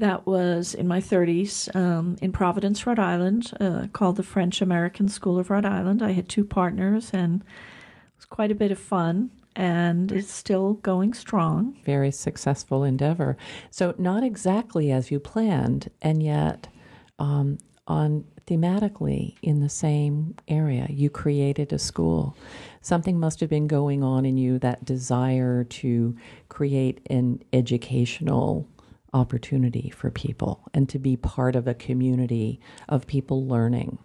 That 0.00 0.26
was 0.26 0.72
in 0.72 0.88
my 0.88 0.98
30s 0.98 1.76
um, 1.76 2.16
in 2.22 2.32
Providence, 2.32 2.86
Rhode 2.86 2.98
Island, 2.98 3.52
uh, 3.60 3.86
called 3.92 4.16
the 4.16 4.22
French 4.22 4.62
American 4.62 5.08
School 5.08 5.38
of 5.38 5.50
Rhode 5.50 5.66
Island. 5.66 6.02
I 6.02 6.12
had 6.12 6.26
two 6.26 6.42
partners, 6.42 7.10
and 7.12 7.42
it 7.42 8.16
was 8.16 8.24
quite 8.24 8.50
a 8.50 8.54
bit 8.54 8.72
of 8.72 8.78
fun, 8.78 9.30
and 9.54 10.10
it's 10.10 10.32
still 10.32 10.72
going 10.72 11.12
strong. 11.12 11.76
Very 11.84 12.10
successful 12.10 12.82
endeavor. 12.82 13.36
So, 13.70 13.94
not 13.98 14.24
exactly 14.24 14.90
as 14.90 15.10
you 15.10 15.20
planned, 15.20 15.90
and 16.00 16.22
yet 16.22 16.68
um, 17.18 17.58
on 17.86 18.24
thematically 18.46 19.34
in 19.42 19.60
the 19.60 19.68
same 19.68 20.34
area. 20.48 20.86
You 20.88 21.10
created 21.10 21.74
a 21.74 21.78
school. 21.78 22.38
Something 22.80 23.20
must 23.20 23.38
have 23.40 23.50
been 23.50 23.66
going 23.66 24.02
on 24.02 24.24
in 24.24 24.38
you 24.38 24.58
that 24.60 24.82
desire 24.82 25.64
to 25.64 26.16
create 26.48 27.06
an 27.10 27.42
educational 27.52 28.66
opportunity 29.12 29.90
for 29.90 30.10
people 30.10 30.62
and 30.74 30.88
to 30.88 30.98
be 30.98 31.16
part 31.16 31.56
of 31.56 31.66
a 31.66 31.74
community 31.74 32.60
of 32.88 33.06
people 33.06 33.46
learning. 33.46 33.98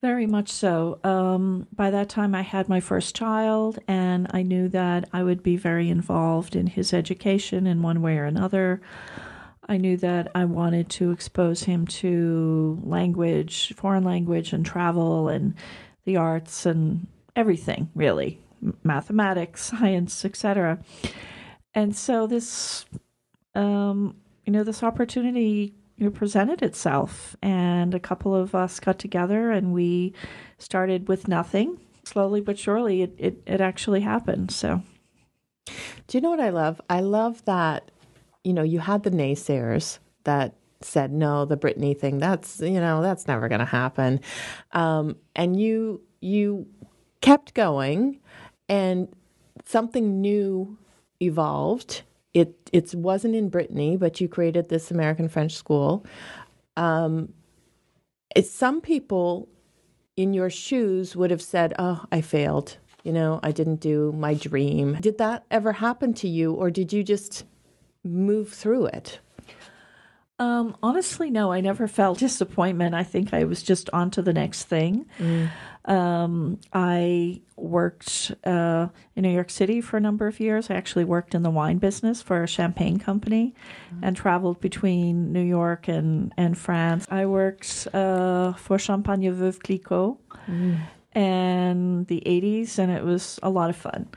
Very 0.00 0.26
much 0.26 0.50
so. 0.50 1.00
Um, 1.02 1.66
by 1.74 1.90
that 1.90 2.10
time, 2.10 2.34
I 2.34 2.42
had 2.42 2.68
my 2.68 2.80
first 2.80 3.16
child, 3.16 3.78
and 3.88 4.26
I 4.34 4.42
knew 4.42 4.68
that 4.68 5.08
I 5.14 5.22
would 5.22 5.42
be 5.42 5.56
very 5.56 5.88
involved 5.88 6.54
in 6.54 6.66
his 6.66 6.92
education 6.92 7.66
in 7.66 7.80
one 7.80 8.02
way 8.02 8.18
or 8.18 8.26
another. 8.26 8.82
I 9.66 9.78
knew 9.78 9.96
that 9.96 10.30
I 10.34 10.44
wanted 10.44 10.90
to 10.90 11.10
expose 11.10 11.62
him 11.62 11.86
to 11.86 12.78
language, 12.84 13.72
foreign 13.76 14.04
language, 14.04 14.52
and 14.52 14.66
travel, 14.66 15.28
and 15.28 15.54
the 16.04 16.18
arts, 16.18 16.66
and 16.66 17.06
everything 17.34 17.90
really 17.94 18.38
mathematics, 18.82 19.62
science, 19.78 20.24
etc. 20.24 20.78
And 21.74 21.94
so 21.94 22.26
this, 22.26 22.84
um, 23.54 24.16
you 24.44 24.52
know, 24.52 24.64
this 24.64 24.82
opportunity 24.82 25.74
you 25.96 26.06
know, 26.06 26.10
presented 26.10 26.62
itself, 26.62 27.36
and 27.40 27.94
a 27.94 28.00
couple 28.00 28.34
of 28.34 28.54
us 28.54 28.80
got 28.80 28.98
together, 28.98 29.50
and 29.50 29.72
we 29.72 30.12
started 30.58 31.08
with 31.08 31.28
nothing. 31.28 31.78
Slowly 32.04 32.40
but 32.40 32.58
surely, 32.58 33.02
it, 33.02 33.14
it, 33.16 33.42
it 33.46 33.60
actually 33.60 34.00
happened. 34.00 34.50
So, 34.50 34.82
Do 36.06 36.18
you 36.18 36.20
know 36.20 36.30
what 36.30 36.40
I 36.40 36.50
love? 36.50 36.80
I 36.90 37.00
love 37.00 37.44
that, 37.46 37.90
you 38.42 38.52
know, 38.52 38.62
you 38.62 38.80
had 38.80 39.02
the 39.02 39.10
naysayers 39.10 39.98
that 40.24 40.54
said, 40.80 41.12
no, 41.12 41.44
the 41.44 41.56
Brittany 41.56 41.94
thing, 41.94 42.18
that's, 42.18 42.60
you 42.60 42.80
know, 42.80 43.00
that's 43.00 43.26
never 43.26 43.48
going 43.48 43.60
to 43.60 43.64
happen. 43.64 44.20
Um, 44.72 45.16
and 45.34 45.58
you, 45.58 46.02
you 46.20 46.66
kept 47.20 47.54
going 47.54 48.20
and 48.68 49.08
something 49.64 50.20
new 50.20 50.76
evolved. 51.20 52.02
It, 52.34 52.70
it 52.72 52.94
wasn't 52.94 53.36
in 53.36 53.48
Brittany, 53.48 53.96
but 53.96 54.20
you 54.20 54.28
created 54.28 54.68
this 54.68 54.90
American 54.90 55.28
French 55.28 55.54
school. 55.54 56.04
Um, 56.76 57.32
some 58.42 58.80
people 58.80 59.48
in 60.16 60.34
your 60.34 60.50
shoes 60.50 61.16
would 61.16 61.30
have 61.30 61.42
said, 61.42 61.72
oh, 61.78 62.04
I 62.10 62.20
failed 62.20 62.76
you 63.04 63.12
know, 63.12 63.38
I 63.42 63.52
didn't 63.52 63.76
do 63.76 64.12
my 64.12 64.34
dream. 64.34 64.94
Did 65.00 65.18
that 65.18 65.44
ever 65.50 65.72
happen 65.72 66.14
to 66.14 66.28
you, 66.28 66.52
or 66.52 66.70
did 66.70 66.92
you 66.92 67.04
just 67.04 67.44
move 68.02 68.48
through 68.48 68.86
it? 68.86 69.20
Um, 70.38 70.76
honestly, 70.82 71.30
no, 71.30 71.52
I 71.52 71.60
never 71.60 71.86
felt 71.86 72.18
disappointment. 72.28 72.94
I 72.94 73.04
think 73.04 73.32
I 73.32 73.44
was 73.44 73.62
just 73.62 73.90
on 73.92 74.10
to 74.12 74.22
the 74.22 74.32
next 74.32 74.64
thing. 74.64 75.06
Um, 75.86 76.60
I 76.72 77.42
worked 77.56 78.32
uh, 78.44 78.88
in 79.14 79.22
New 79.22 79.30
York 79.30 79.50
City 79.50 79.80
for 79.82 79.98
a 79.98 80.00
number 80.00 80.26
of 80.26 80.40
years. 80.40 80.70
I 80.70 80.74
actually 80.74 81.04
worked 81.04 81.34
in 81.34 81.42
the 81.42 81.50
wine 81.50 81.76
business 81.78 82.22
for 82.22 82.42
a 82.42 82.46
champagne 82.48 82.98
company 82.98 83.54
and 84.02 84.16
traveled 84.16 84.60
between 84.60 85.30
New 85.32 85.42
York 85.42 85.86
and, 85.88 86.32
and 86.38 86.56
France. 86.56 87.06
I 87.10 87.26
worked 87.26 87.86
uh, 87.92 88.54
for 88.54 88.78
Champagne 88.78 89.30
Veuve 89.34 89.60
Clicquot 89.60 90.18
in 91.14 92.04
the 92.04 92.22
80s, 92.26 92.78
and 92.78 92.90
it 92.90 93.04
was 93.04 93.38
a 93.42 93.50
lot 93.50 93.70
of 93.70 93.76
fun. 93.76 94.08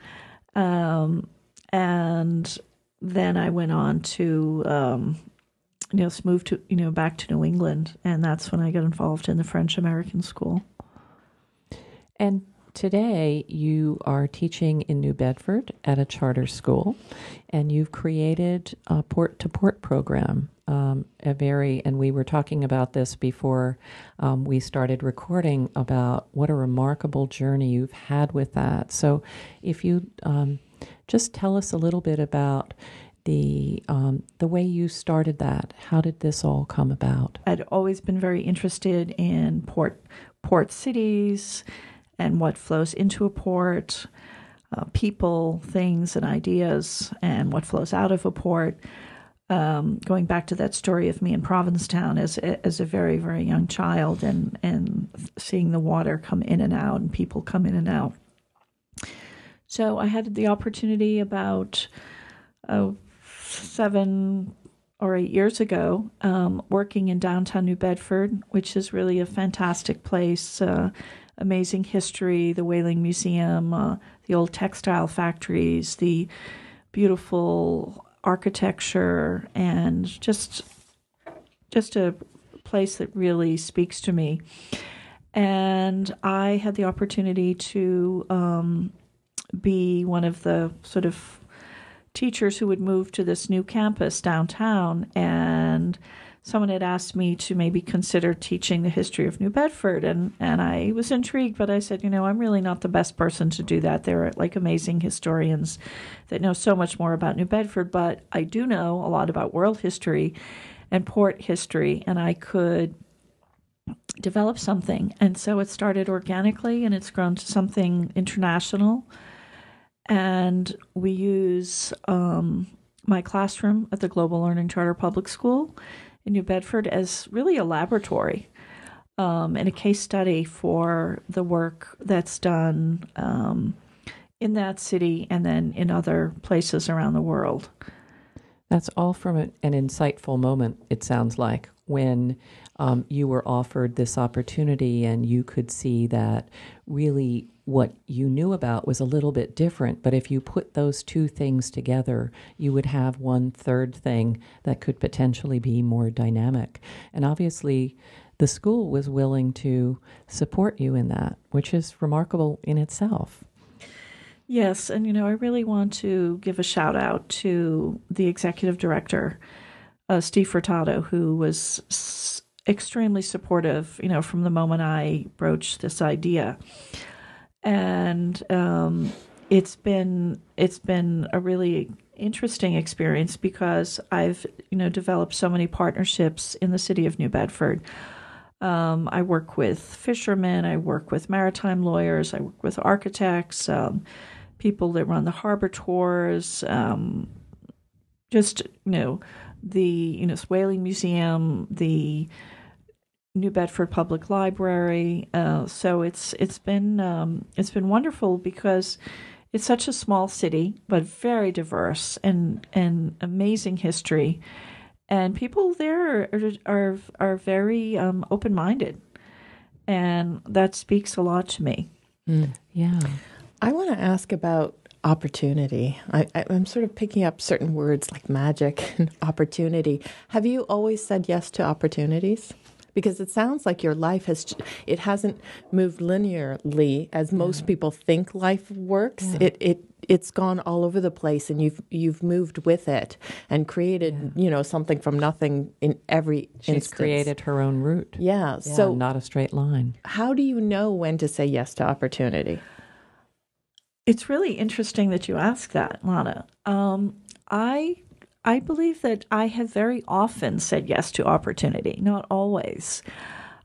Um, 0.54 1.28
and 1.70 2.58
then 3.02 3.36
I 3.36 3.50
went 3.50 3.72
on 3.72 4.00
to, 4.00 4.62
um, 4.66 5.16
you 5.92 6.00
know, 6.00 6.10
move 6.24 6.44
to, 6.44 6.60
you 6.68 6.76
know, 6.76 6.90
back 6.90 7.16
to 7.18 7.34
New 7.34 7.44
England, 7.44 7.98
and 8.04 8.22
that's 8.22 8.52
when 8.52 8.60
I 8.60 8.70
got 8.70 8.84
involved 8.84 9.28
in 9.28 9.36
the 9.36 9.44
French 9.44 9.78
American 9.78 10.22
School. 10.22 10.62
And 12.16 12.42
today 12.74 13.44
you 13.48 13.98
are 14.04 14.26
teaching 14.26 14.82
in 14.82 15.00
New 15.00 15.14
Bedford 15.14 15.72
at 15.84 15.98
a 15.98 16.04
charter 16.04 16.46
school, 16.46 16.96
and 17.50 17.72
you've 17.72 17.92
created 17.92 18.76
a 18.86 19.02
port 19.02 19.38
to 19.40 19.48
port 19.48 19.80
program. 19.80 20.50
Um, 20.66 21.06
a 21.22 21.32
very, 21.32 21.80
and 21.86 21.98
we 21.98 22.10
were 22.10 22.24
talking 22.24 22.62
about 22.62 22.92
this 22.92 23.16
before 23.16 23.78
um, 24.18 24.44
we 24.44 24.60
started 24.60 25.02
recording 25.02 25.70
about 25.74 26.28
what 26.32 26.50
a 26.50 26.54
remarkable 26.54 27.26
journey 27.26 27.70
you've 27.70 27.92
had 27.92 28.32
with 28.32 28.52
that. 28.52 28.92
So, 28.92 29.22
if 29.62 29.82
you 29.82 30.10
um, 30.24 30.58
just 31.06 31.32
tell 31.32 31.56
us 31.56 31.72
a 31.72 31.78
little 31.78 32.02
bit 32.02 32.18
about 32.18 32.74
the 33.28 33.82
um, 33.88 34.22
the 34.38 34.48
way 34.48 34.62
you 34.62 34.88
started 34.88 35.38
that, 35.38 35.74
how 35.90 36.00
did 36.00 36.20
this 36.20 36.42
all 36.44 36.64
come 36.64 36.90
about? 36.90 37.36
I'd 37.46 37.60
always 37.70 38.00
been 38.00 38.18
very 38.18 38.40
interested 38.40 39.14
in 39.18 39.60
port 39.66 40.02
port 40.42 40.72
cities 40.72 41.62
and 42.18 42.40
what 42.40 42.56
flows 42.56 42.94
into 42.94 43.26
a 43.26 43.30
port, 43.30 44.06
uh, 44.74 44.84
people, 44.94 45.60
things, 45.62 46.16
and 46.16 46.24
ideas, 46.24 47.12
and 47.20 47.52
what 47.52 47.66
flows 47.66 47.92
out 47.92 48.12
of 48.12 48.24
a 48.24 48.30
port. 48.30 48.78
Um, 49.50 49.98
going 50.06 50.24
back 50.24 50.46
to 50.46 50.54
that 50.54 50.74
story 50.74 51.10
of 51.10 51.20
me 51.20 51.34
in 51.34 51.42
Provincetown 51.42 52.16
as 52.16 52.38
as 52.38 52.80
a 52.80 52.86
very 52.86 53.18
very 53.18 53.42
young 53.42 53.66
child, 53.66 54.24
and 54.24 54.58
and 54.62 55.10
seeing 55.36 55.72
the 55.72 55.80
water 55.80 56.16
come 56.16 56.40
in 56.40 56.62
and 56.62 56.72
out, 56.72 57.02
and 57.02 57.12
people 57.12 57.42
come 57.42 57.66
in 57.66 57.74
and 57.74 57.90
out. 57.90 58.14
So 59.66 59.98
I 59.98 60.06
had 60.06 60.34
the 60.34 60.46
opportunity 60.46 61.20
about 61.20 61.88
uh, 62.66 62.92
seven 63.48 64.54
or 65.00 65.16
eight 65.16 65.30
years 65.30 65.60
ago, 65.60 66.10
um, 66.22 66.62
working 66.70 67.08
in 67.08 67.18
downtown 67.18 67.64
New 67.64 67.76
Bedford, 67.76 68.42
which 68.50 68.76
is 68.76 68.92
really 68.92 69.20
a 69.20 69.26
fantastic 69.26 70.02
place. 70.02 70.60
Uh, 70.60 70.90
amazing 71.38 71.84
history, 71.84 72.52
the 72.52 72.64
Whaling 72.64 73.02
Museum, 73.02 73.72
uh, 73.72 73.96
the 74.26 74.34
old 74.34 74.52
textile 74.52 75.06
factories, 75.06 75.96
the 75.96 76.28
beautiful 76.90 78.04
architecture, 78.24 79.48
and 79.54 80.04
just 80.04 80.62
just 81.70 81.96
a 81.96 82.14
place 82.64 82.96
that 82.96 83.14
really 83.14 83.56
speaks 83.56 84.00
to 84.00 84.12
me. 84.12 84.40
And 85.32 86.12
I 86.22 86.56
had 86.56 86.74
the 86.74 86.84
opportunity 86.84 87.54
to 87.54 88.26
um, 88.30 88.92
be 89.58 90.04
one 90.04 90.24
of 90.24 90.42
the 90.42 90.72
sort 90.82 91.04
of 91.04 91.37
teachers 92.18 92.58
who 92.58 92.66
would 92.66 92.80
move 92.80 93.12
to 93.12 93.24
this 93.24 93.48
new 93.48 93.62
campus 93.62 94.20
downtown 94.20 95.06
and 95.14 95.98
someone 96.42 96.68
had 96.68 96.82
asked 96.82 97.14
me 97.14 97.36
to 97.36 97.54
maybe 97.54 97.80
consider 97.80 98.32
teaching 98.32 98.82
the 98.82 98.88
history 98.88 99.26
of 99.26 99.40
New 99.40 99.50
Bedford 99.50 100.04
and 100.04 100.32
and 100.40 100.60
I 100.60 100.92
was 100.94 101.10
intrigued 101.10 101.56
but 101.56 101.70
I 101.70 101.78
said 101.78 102.02
you 102.02 102.10
know 102.10 102.24
I'm 102.26 102.38
really 102.38 102.60
not 102.60 102.80
the 102.80 102.88
best 102.88 103.16
person 103.16 103.50
to 103.50 103.62
do 103.62 103.80
that 103.80 104.04
there 104.04 104.24
are 104.24 104.32
like 104.36 104.56
amazing 104.56 105.00
historians 105.00 105.78
that 106.28 106.40
know 106.40 106.52
so 106.52 106.74
much 106.74 106.98
more 106.98 107.12
about 107.12 107.36
New 107.36 107.44
Bedford 107.44 107.90
but 107.90 108.20
I 108.32 108.42
do 108.42 108.66
know 108.66 108.96
a 109.04 109.08
lot 109.08 109.30
about 109.30 109.54
world 109.54 109.78
history 109.78 110.34
and 110.90 111.04
port 111.04 111.42
history, 111.42 112.02
and 112.06 112.18
I 112.18 112.34
could 112.34 112.94
develop 114.20 114.58
something. 114.58 115.14
And 115.20 115.36
so 115.36 115.58
it 115.60 115.68
started 115.68 116.08
organically, 116.08 116.84
and 116.84 116.94
it's 116.94 117.10
grown 117.10 117.34
to 117.36 117.46
something 117.46 118.12
international. 118.14 119.06
And 120.08 120.74
we 120.94 121.10
use 121.10 121.92
um, 122.06 122.66
my 123.06 123.22
classroom 123.22 123.88
at 123.92 124.00
the 124.00 124.08
Global 124.08 124.42
Learning 124.42 124.68
Charter 124.68 124.94
Public 124.94 125.28
School 125.28 125.74
in 126.24 126.32
New 126.32 126.42
Bedford 126.42 126.86
as 126.86 127.28
really 127.30 127.56
a 127.56 127.64
laboratory 127.64 128.48
um, 129.18 129.56
and 129.56 129.68
a 129.68 129.72
case 129.72 130.00
study 130.00 130.44
for 130.44 131.20
the 131.28 131.42
work 131.42 131.96
that's 132.00 132.38
done 132.38 133.04
um, 133.16 133.74
in 134.40 134.54
that 134.54 134.78
city 134.78 135.26
and 135.28 135.44
then 135.44 135.72
in 135.76 135.90
other 135.90 136.32
places 136.42 136.88
around 136.88 137.14
the 137.14 137.20
world. 137.20 137.68
That's 138.68 138.88
all 138.90 139.14
from 139.14 139.36
an, 139.36 139.52
insightful 139.62 140.38
moment, 140.38 140.82
it 140.90 141.02
sounds 141.02 141.38
like, 141.38 141.70
when 141.86 142.36
um, 142.76 143.06
you 143.08 143.26
were 143.26 143.46
offered 143.48 143.96
this 143.96 144.18
opportunity 144.18 145.04
and 145.04 145.24
you 145.24 145.42
could 145.42 145.70
see 145.70 146.06
that 146.08 146.48
really 146.86 147.48
what 147.68 147.92
you 148.06 148.30
knew 148.30 148.54
about 148.54 148.86
was 148.86 148.98
a 148.98 149.04
little 149.04 149.30
bit 149.30 149.54
different. 149.54 150.02
But 150.02 150.14
if 150.14 150.30
you 150.30 150.40
put 150.40 150.72
those 150.72 151.02
two 151.02 151.28
things 151.28 151.70
together, 151.70 152.32
you 152.56 152.72
would 152.72 152.86
have 152.86 153.20
one 153.20 153.50
third 153.50 153.94
thing 153.94 154.40
that 154.62 154.80
could 154.80 154.98
potentially 154.98 155.58
be 155.58 155.82
more 155.82 156.08
dynamic. 156.08 156.80
And 157.12 157.26
obviously, 157.26 157.94
the 158.38 158.46
school 158.46 158.90
was 158.90 159.10
willing 159.10 159.52
to 159.52 160.00
support 160.26 160.80
you 160.80 160.94
in 160.94 161.08
that, 161.08 161.36
which 161.50 161.74
is 161.74 162.00
remarkable 162.00 162.58
in 162.62 162.78
itself. 162.78 163.44
Yes, 164.46 164.88
and 164.88 165.06
you 165.06 165.12
know, 165.12 165.26
I 165.26 165.32
really 165.32 165.62
want 165.62 165.92
to 165.94 166.38
give 166.38 166.58
a 166.58 166.62
shout 166.62 166.96
out 166.96 167.28
to 167.28 168.00
the 168.10 168.28
executive 168.28 168.78
director, 168.78 169.38
uh, 170.08 170.22
Steve 170.22 170.50
Furtado, 170.50 171.04
who 171.04 171.36
was 171.36 171.82
s- 171.90 172.40
extremely 172.66 173.20
supportive. 173.20 174.00
You 174.02 174.08
know, 174.08 174.22
from 174.22 174.42
the 174.42 174.48
moment 174.48 174.80
I 174.80 175.26
broached 175.36 175.82
this 175.82 176.00
idea, 176.00 176.56
and 177.68 178.42
um, 178.48 179.12
it's 179.50 179.76
been 179.76 180.40
it's 180.56 180.78
been 180.78 181.28
a 181.34 181.38
really 181.38 181.90
interesting 182.16 182.74
experience 182.74 183.36
because 183.36 184.00
I've 184.10 184.46
you 184.70 184.78
know 184.78 184.88
developed 184.88 185.34
so 185.34 185.50
many 185.50 185.66
partnerships 185.66 186.54
in 186.56 186.70
the 186.70 186.78
city 186.78 187.04
of 187.04 187.18
New 187.18 187.28
Bedford. 187.28 187.82
Um, 188.62 189.06
I 189.12 189.20
work 189.20 189.58
with 189.58 189.80
fishermen, 189.80 190.64
I 190.64 190.78
work 190.78 191.12
with 191.12 191.28
maritime 191.28 191.82
lawyers, 191.82 192.32
I 192.32 192.40
work 192.40 192.62
with 192.62 192.78
architects. 192.80 193.68
Um, 193.68 194.02
people 194.56 194.92
that 194.92 195.04
run 195.04 195.26
the 195.26 195.30
harbor 195.30 195.68
tours, 195.68 196.64
um, 196.68 197.28
just 198.30 198.62
you 198.62 198.92
know 198.92 199.20
the 199.62 199.82
you 199.82 200.26
know 200.26 200.36
Whaling 200.48 200.82
Museum, 200.82 201.66
the 201.70 202.28
New 203.40 203.50
Bedford 203.50 203.90
Public 203.90 204.30
Library. 204.30 205.28
Uh, 205.32 205.66
so 205.66 206.02
it's 206.02 206.34
it's 206.34 206.58
been 206.58 207.00
um, 207.00 207.44
it's 207.56 207.70
been 207.70 207.88
wonderful 207.88 208.38
because 208.38 208.98
it's 209.52 209.64
such 209.64 209.88
a 209.88 209.92
small 209.92 210.28
city, 210.28 210.74
but 210.88 211.02
very 211.02 211.52
diverse 211.52 212.18
and 212.22 212.66
and 212.72 213.16
amazing 213.20 213.78
history, 213.78 214.40
and 215.08 215.34
people 215.34 215.74
there 215.74 216.28
are 216.32 216.52
are, 216.66 216.98
are 217.18 217.36
very 217.36 217.96
um, 217.96 218.24
open 218.30 218.54
minded, 218.54 219.00
and 219.86 220.40
that 220.46 220.74
speaks 220.74 221.16
a 221.16 221.22
lot 221.22 221.48
to 221.48 221.62
me. 221.62 221.88
Mm. 222.28 222.54
Yeah. 222.72 223.00
I 223.60 223.72
want 223.72 223.90
to 223.90 223.98
ask 223.98 224.32
about 224.32 224.76
opportunity. 225.04 225.98
I, 226.12 226.26
am 226.34 226.66
sort 226.66 226.84
of 226.84 226.94
picking 226.94 227.24
up 227.24 227.40
certain 227.40 227.74
words 227.74 228.10
like 228.12 228.28
magic 228.28 228.94
and 228.98 229.10
opportunity. 229.22 230.02
Have 230.28 230.46
you 230.46 230.62
always 230.62 231.04
said 231.04 231.26
yes 231.28 231.50
to 231.52 231.62
opportunities? 231.62 232.52
Because 232.98 233.20
it 233.20 233.30
sounds 233.30 233.64
like 233.64 233.84
your 233.84 233.94
life 233.94 234.24
has 234.24 234.56
it 234.88 234.98
hasn't 234.98 235.40
moved 235.70 236.00
linearly 236.00 237.08
as 237.12 237.30
most 237.30 237.64
people 237.64 237.92
think 237.92 238.34
life 238.34 238.72
works. 238.72 239.24
Yeah. 239.24 239.38
It 239.42 239.56
it 239.60 239.84
it's 240.08 240.32
gone 240.32 240.58
all 240.58 240.84
over 240.84 241.00
the 241.00 241.12
place 241.12 241.48
and 241.48 241.62
you've 241.62 241.80
you've 241.92 242.24
moved 242.24 242.66
with 242.66 242.88
it 242.88 243.16
and 243.48 243.68
created 243.68 244.32
yeah. 244.34 244.42
you 244.42 244.50
know 244.50 244.64
something 244.64 244.98
from 244.98 245.16
nothing 245.16 245.72
in 245.80 245.96
every 246.08 246.48
She's 246.60 246.74
instance. 246.74 246.96
created 246.96 247.38
her 247.42 247.60
own 247.60 247.76
route. 247.76 248.16
Yeah, 248.18 248.54
yeah, 248.54 248.58
so 248.58 248.96
not 248.96 249.14
a 249.14 249.20
straight 249.20 249.52
line. 249.52 249.96
How 250.04 250.34
do 250.34 250.42
you 250.42 250.60
know 250.60 250.92
when 250.92 251.18
to 251.18 251.28
say 251.28 251.46
yes 251.46 251.74
to 251.74 251.84
opportunity? 251.84 252.58
It's 254.06 254.28
really 254.28 254.54
interesting 254.54 255.10
that 255.10 255.28
you 255.28 255.36
ask 255.36 255.70
that, 255.70 256.00
Lana. 256.02 256.46
Um, 256.66 257.14
I 257.48 258.02
I 258.48 258.60
believe 258.60 259.02
that 259.02 259.26
I 259.30 259.48
have 259.48 259.70
very 259.70 260.02
often 260.08 260.58
said 260.58 260.88
yes 260.88 261.12
to 261.12 261.26
opportunity, 261.26 261.98
not 262.00 262.24
always. 262.30 263.02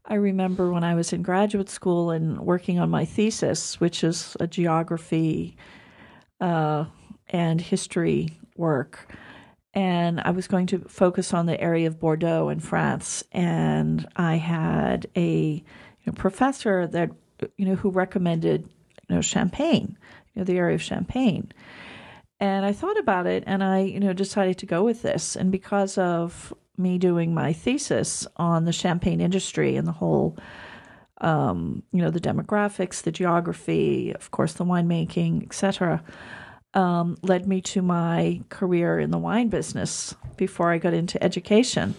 I 0.03 0.15
remember 0.15 0.73
when 0.73 0.83
I 0.83 0.93
was 0.93 1.13
in 1.13 1.21
graduate 1.21 1.69
school 1.69 2.11
and 2.11 2.41
working 2.41 2.79
on 2.79 2.89
my 2.89 3.05
thesis, 3.05 3.79
which 3.79 4.03
is 4.03 4.35
a 4.41 4.45
geography 4.45 5.55
uh, 6.41 6.83
and 7.29 7.61
history 7.61 8.37
work, 8.57 9.09
and 9.73 10.19
I 10.19 10.31
was 10.31 10.49
going 10.49 10.67
to 10.67 10.79
focus 10.79 11.33
on 11.33 11.45
the 11.45 11.61
area 11.61 11.87
of 11.87 12.01
Bordeaux 12.01 12.49
in 12.49 12.59
France, 12.59 13.23
and 13.31 14.05
I 14.17 14.35
had 14.35 15.07
a 15.15 15.63
you 15.63 16.05
know, 16.05 16.11
professor 16.11 16.87
that 16.87 17.09
you 17.55 17.65
know 17.65 17.75
who 17.75 17.89
recommended 17.89 18.69
you 19.07 19.15
know 19.15 19.21
champagne 19.21 19.97
you 20.33 20.41
know, 20.41 20.43
the 20.43 20.57
area 20.57 20.75
of 20.75 20.81
Champagne. 20.81 21.53
And 22.43 22.65
I 22.65 22.73
thought 22.73 22.99
about 22.99 23.25
it 23.25 23.45
and 23.47 23.63
I, 23.63 23.79
you 23.79 24.01
know, 24.01 24.11
decided 24.11 24.57
to 24.57 24.65
go 24.65 24.83
with 24.83 25.01
this. 25.01 25.37
And 25.37 25.49
because 25.49 25.97
of 25.97 26.53
me 26.77 26.97
doing 26.97 27.33
my 27.33 27.53
thesis 27.53 28.27
on 28.35 28.65
the 28.65 28.73
champagne 28.73 29.21
industry 29.21 29.77
and 29.77 29.87
the 29.87 29.93
whole, 29.93 30.37
um, 31.21 31.83
you 31.93 32.01
know, 32.01 32.09
the 32.09 32.19
demographics, 32.19 33.01
the 33.01 33.13
geography, 33.13 34.13
of 34.13 34.31
course, 34.31 34.55
the 34.55 34.65
winemaking, 34.65 35.43
etc., 35.43 36.03
um, 36.73 37.15
led 37.21 37.47
me 37.47 37.61
to 37.61 37.81
my 37.81 38.41
career 38.49 38.99
in 38.99 39.11
the 39.11 39.17
wine 39.17 39.47
business 39.47 40.13
before 40.35 40.69
I 40.69 40.79
got 40.79 40.93
into 40.93 41.23
education. 41.23 41.95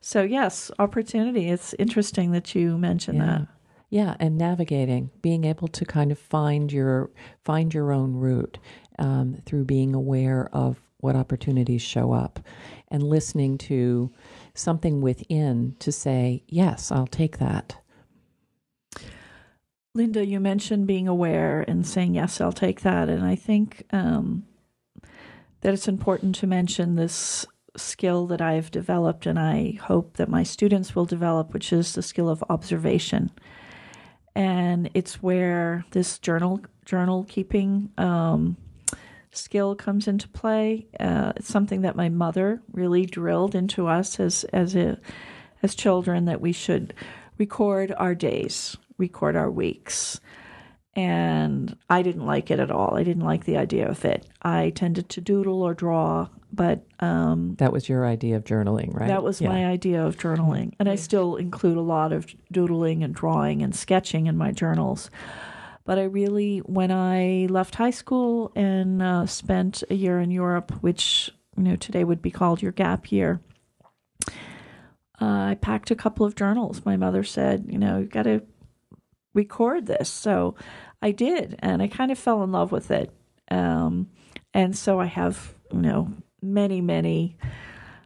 So 0.00 0.22
yes, 0.22 0.70
opportunity. 0.78 1.48
It's 1.48 1.74
interesting 1.76 2.30
that 2.30 2.54
you 2.54 2.78
mentioned 2.78 3.18
yeah. 3.18 3.26
that. 3.26 3.48
Yeah, 3.90 4.14
and 4.20 4.38
navigating, 4.38 5.10
being 5.22 5.44
able 5.44 5.66
to 5.68 5.84
kind 5.84 6.12
of 6.12 6.18
find 6.20 6.70
your 6.70 7.10
find 7.42 7.72
your 7.72 7.90
own 7.90 8.12
route 8.12 8.58
um, 8.98 9.42
through 9.44 9.64
being 9.64 9.94
aware 9.94 10.48
of 10.52 10.80
what 10.98 11.16
opportunities 11.16 11.82
show 11.82 12.12
up, 12.12 12.40
and 12.88 13.02
listening 13.02 13.56
to 13.56 14.10
something 14.54 15.00
within 15.00 15.76
to 15.78 15.92
say, 15.92 16.42
"Yes, 16.48 16.90
I'll 16.90 17.06
take 17.06 17.38
that." 17.38 17.76
Linda, 19.94 20.24
you 20.24 20.40
mentioned 20.40 20.86
being 20.86 21.08
aware 21.08 21.64
and 21.66 21.86
saying, 21.86 22.14
"Yes, 22.14 22.40
I'll 22.40 22.52
take 22.52 22.80
that," 22.82 23.08
and 23.08 23.24
I 23.24 23.34
think 23.34 23.84
um, 23.92 24.44
that 25.60 25.74
it's 25.74 25.88
important 25.88 26.34
to 26.36 26.46
mention 26.46 26.94
this 26.96 27.46
skill 27.76 28.26
that 28.26 28.40
I've 28.40 28.70
developed, 28.70 29.26
and 29.26 29.38
I 29.38 29.78
hope 29.82 30.16
that 30.16 30.28
my 30.28 30.42
students 30.42 30.96
will 30.96 31.06
develop, 31.06 31.52
which 31.52 31.72
is 31.72 31.92
the 31.92 32.02
skill 32.02 32.28
of 32.28 32.42
observation 32.50 33.30
and 34.38 34.88
it's 34.94 35.20
where 35.20 35.84
this 35.90 36.20
journal 36.20 36.60
journal 36.84 37.26
keeping 37.28 37.90
um, 37.98 38.56
skill 39.32 39.74
comes 39.74 40.08
into 40.08 40.28
play. 40.28 40.86
Uh, 40.98 41.32
it's 41.36 41.48
something 41.48 41.82
that 41.82 41.96
my 41.96 42.08
mother 42.08 42.62
really 42.72 43.06
drilled 43.06 43.54
into 43.54 43.86
us 43.86 44.18
as 44.20 44.44
as 44.52 44.74
a, 44.74 44.98
as 45.62 45.74
children 45.74 46.24
that 46.26 46.40
we 46.40 46.52
should 46.52 46.94
record 47.38 47.92
our 47.96 48.14
days, 48.14 48.76
record 48.96 49.36
our 49.36 49.50
weeks. 49.50 50.20
And 50.94 51.76
I 51.88 52.02
didn't 52.02 52.26
like 52.26 52.50
it 52.50 52.58
at 52.58 52.72
all. 52.72 52.96
I 52.96 53.04
didn't 53.04 53.24
like 53.24 53.44
the 53.44 53.56
idea 53.56 53.88
of 53.88 54.04
it. 54.04 54.26
I 54.42 54.70
tended 54.70 55.08
to 55.10 55.20
doodle 55.20 55.62
or 55.62 55.72
draw 55.72 56.28
but 56.52 56.86
um, 57.00 57.56
that 57.58 57.72
was 57.72 57.88
your 57.88 58.06
idea 58.06 58.36
of 58.36 58.44
journaling, 58.44 58.94
right? 58.94 59.08
That 59.08 59.22
was 59.22 59.40
yeah. 59.40 59.48
my 59.48 59.66
idea 59.66 60.04
of 60.04 60.16
journaling, 60.16 60.72
and 60.78 60.88
I 60.88 60.94
still 60.94 61.36
include 61.36 61.76
a 61.76 61.82
lot 61.82 62.12
of 62.12 62.26
doodling 62.50 63.04
and 63.04 63.14
drawing 63.14 63.62
and 63.62 63.74
sketching 63.74 64.26
in 64.26 64.36
my 64.36 64.52
journals. 64.52 65.10
But 65.88 65.98
I 65.98 66.02
really, 66.02 66.58
when 66.58 66.90
I 66.90 67.46
left 67.48 67.76
high 67.76 67.92
school 67.92 68.52
and 68.54 69.00
uh, 69.00 69.24
spent 69.24 69.82
a 69.88 69.94
year 69.94 70.20
in 70.20 70.30
Europe, 70.30 70.70
which 70.82 71.30
you 71.56 71.62
know 71.62 71.76
today 71.76 72.04
would 72.04 72.20
be 72.20 72.30
called 72.30 72.60
your 72.60 72.72
gap 72.72 73.10
year, 73.10 73.40
uh, 74.28 74.34
I 75.22 75.56
packed 75.58 75.90
a 75.90 75.96
couple 75.96 76.26
of 76.26 76.34
journals. 76.34 76.84
My 76.84 76.98
mother 76.98 77.24
said, 77.24 77.64
you 77.70 77.78
know, 77.78 78.00
you've 78.00 78.10
got 78.10 78.24
to 78.24 78.42
record 79.32 79.86
this, 79.86 80.10
so 80.10 80.56
I 81.00 81.10
did, 81.10 81.56
and 81.60 81.80
I 81.80 81.88
kind 81.88 82.12
of 82.12 82.18
fell 82.18 82.42
in 82.42 82.52
love 82.52 82.70
with 82.70 82.90
it. 82.90 83.10
Um, 83.50 84.10
and 84.52 84.76
so 84.76 85.00
I 85.00 85.06
have, 85.06 85.54
you 85.72 85.80
know, 85.80 86.12
many, 86.42 86.82
many 86.82 87.38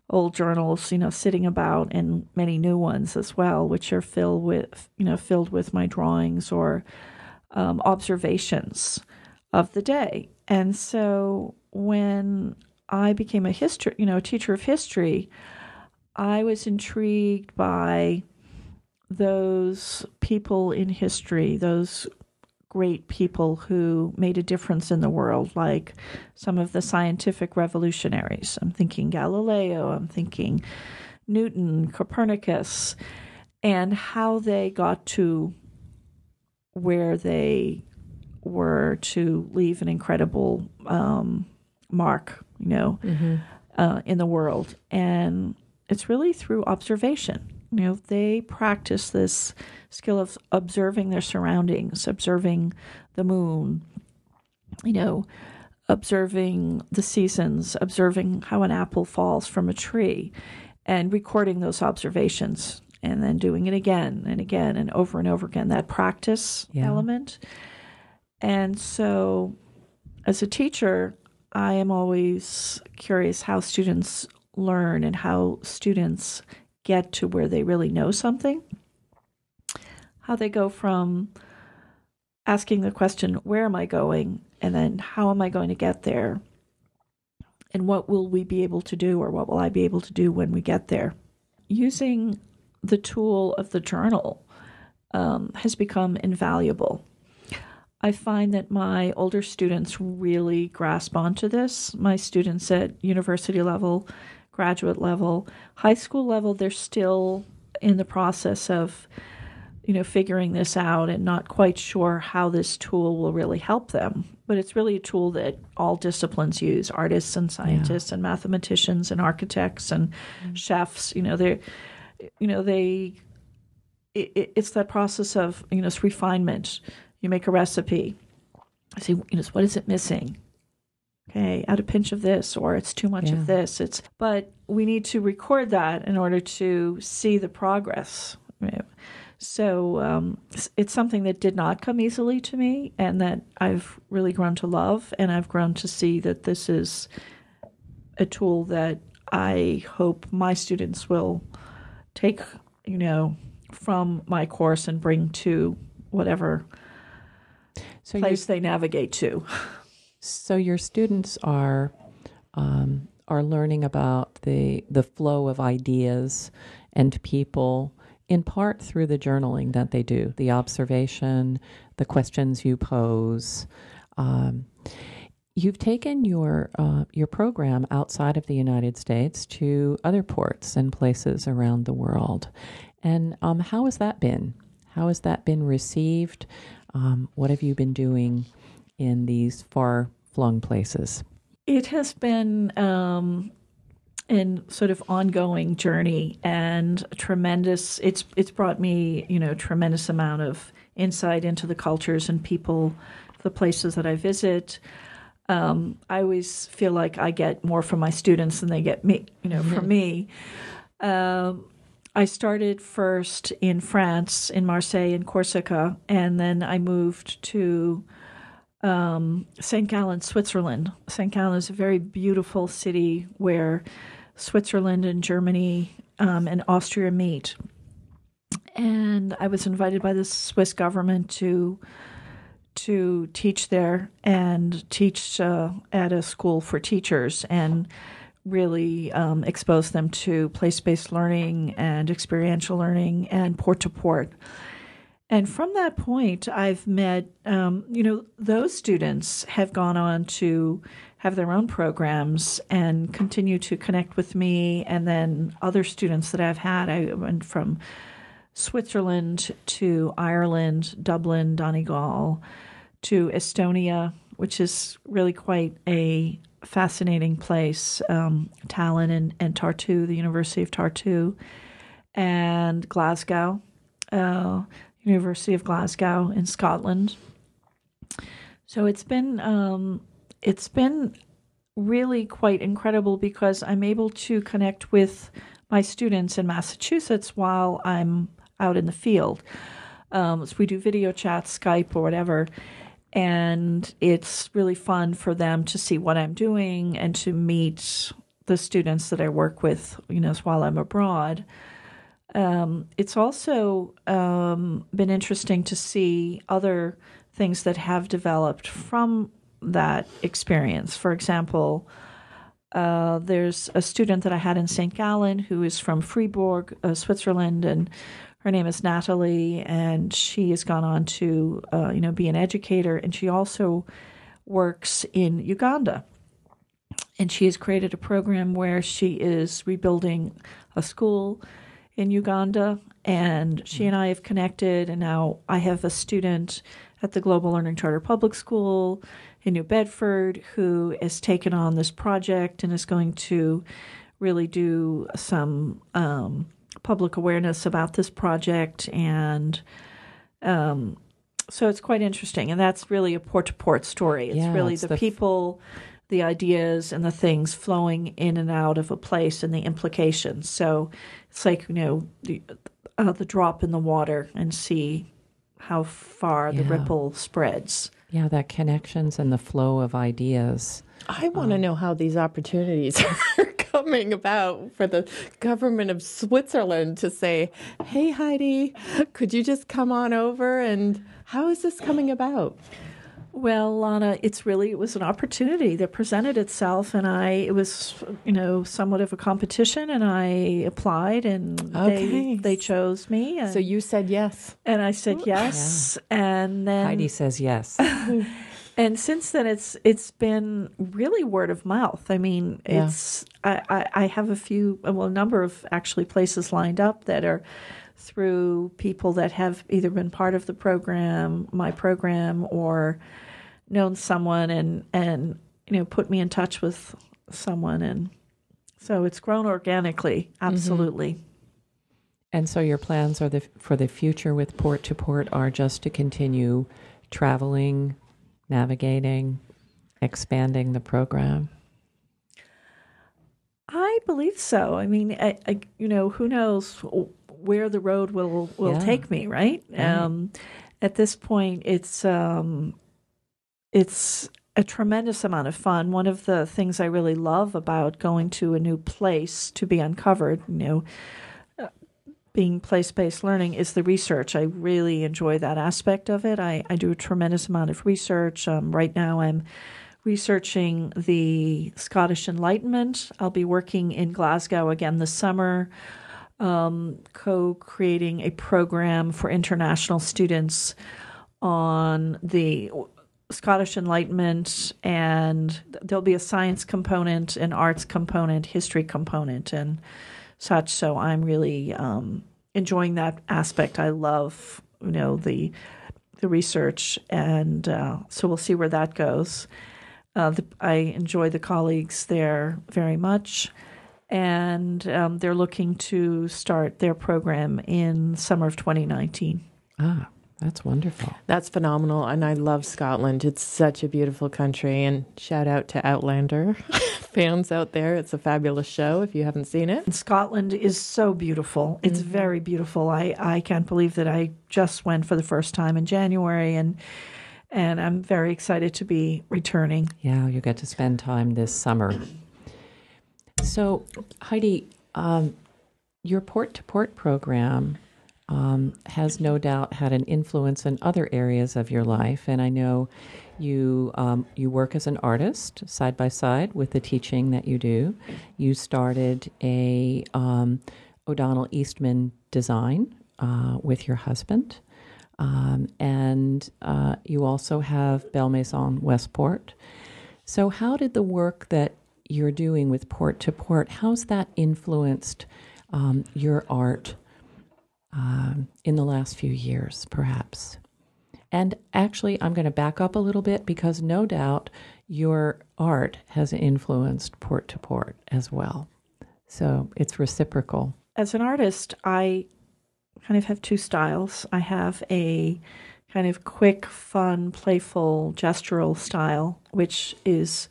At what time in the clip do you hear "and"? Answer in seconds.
1.90-2.29, 10.49-10.75, 33.62-33.93, 44.91-45.55, 60.85-61.13, 63.03-63.23, 64.27-64.41, 64.77-64.91, 65.19-65.29, 68.41-68.79, 75.05-75.17, 84.62-84.75, 87.75-87.87, 111.09-111.25, 117.37-117.51, 118.14-118.23, 119.11-119.21, 119.90-120.11, 142.97-143.21, 145.19-145.33, 154.88-155.01, 166.92-167.20, 180.77-180.93, 183.03-183.37, 196.43-197.05, 202.29-202.43, 215.14-215.26, 216.09-216.38, 225.05-225.22, 226.48-226.62, 228.74-229.37, 234.25-234.89, 237.51-237.89, 241.77-242.11, 243.29-243.57, 245.31-245.49, 252.69-253.15, 254.85-255.09, 269.11-269.35, 269.41-269.55, 272.15-272.88, 293.12-293.95, 296.97-297.15, 317.67-317.91, 319.61-320.12, 322.96-323.14, 327.18-327.31, 333.05-333.62, 333.87-333.94, 334.90-334.98, 342.64-342.72, 348.92-349.61, 352.51-352.61, 356.92-357.05, 358.37-358.51, 359.42-359.55, 364.35-364.53, 369.18-369.33, 380.61-381.05, 386.93-387.07, 389.88-390.05, 391.25-391.75, 393.38-393.51, 394.67-394.83, 396.11-396.69, 398.77-398.99, 414.51-414.85, 414.93-415.39, 417.83-418.11, 422.33-422.49, 474.83-475.61, 479.53-479.81, 487.11-487.68, 494.09-494.87, 502.05-502.24, 504.85-505.05, 516.57-516.76, 517.50-517.81, 532.29-532.40, 545.79-546.49, 561.31-561.55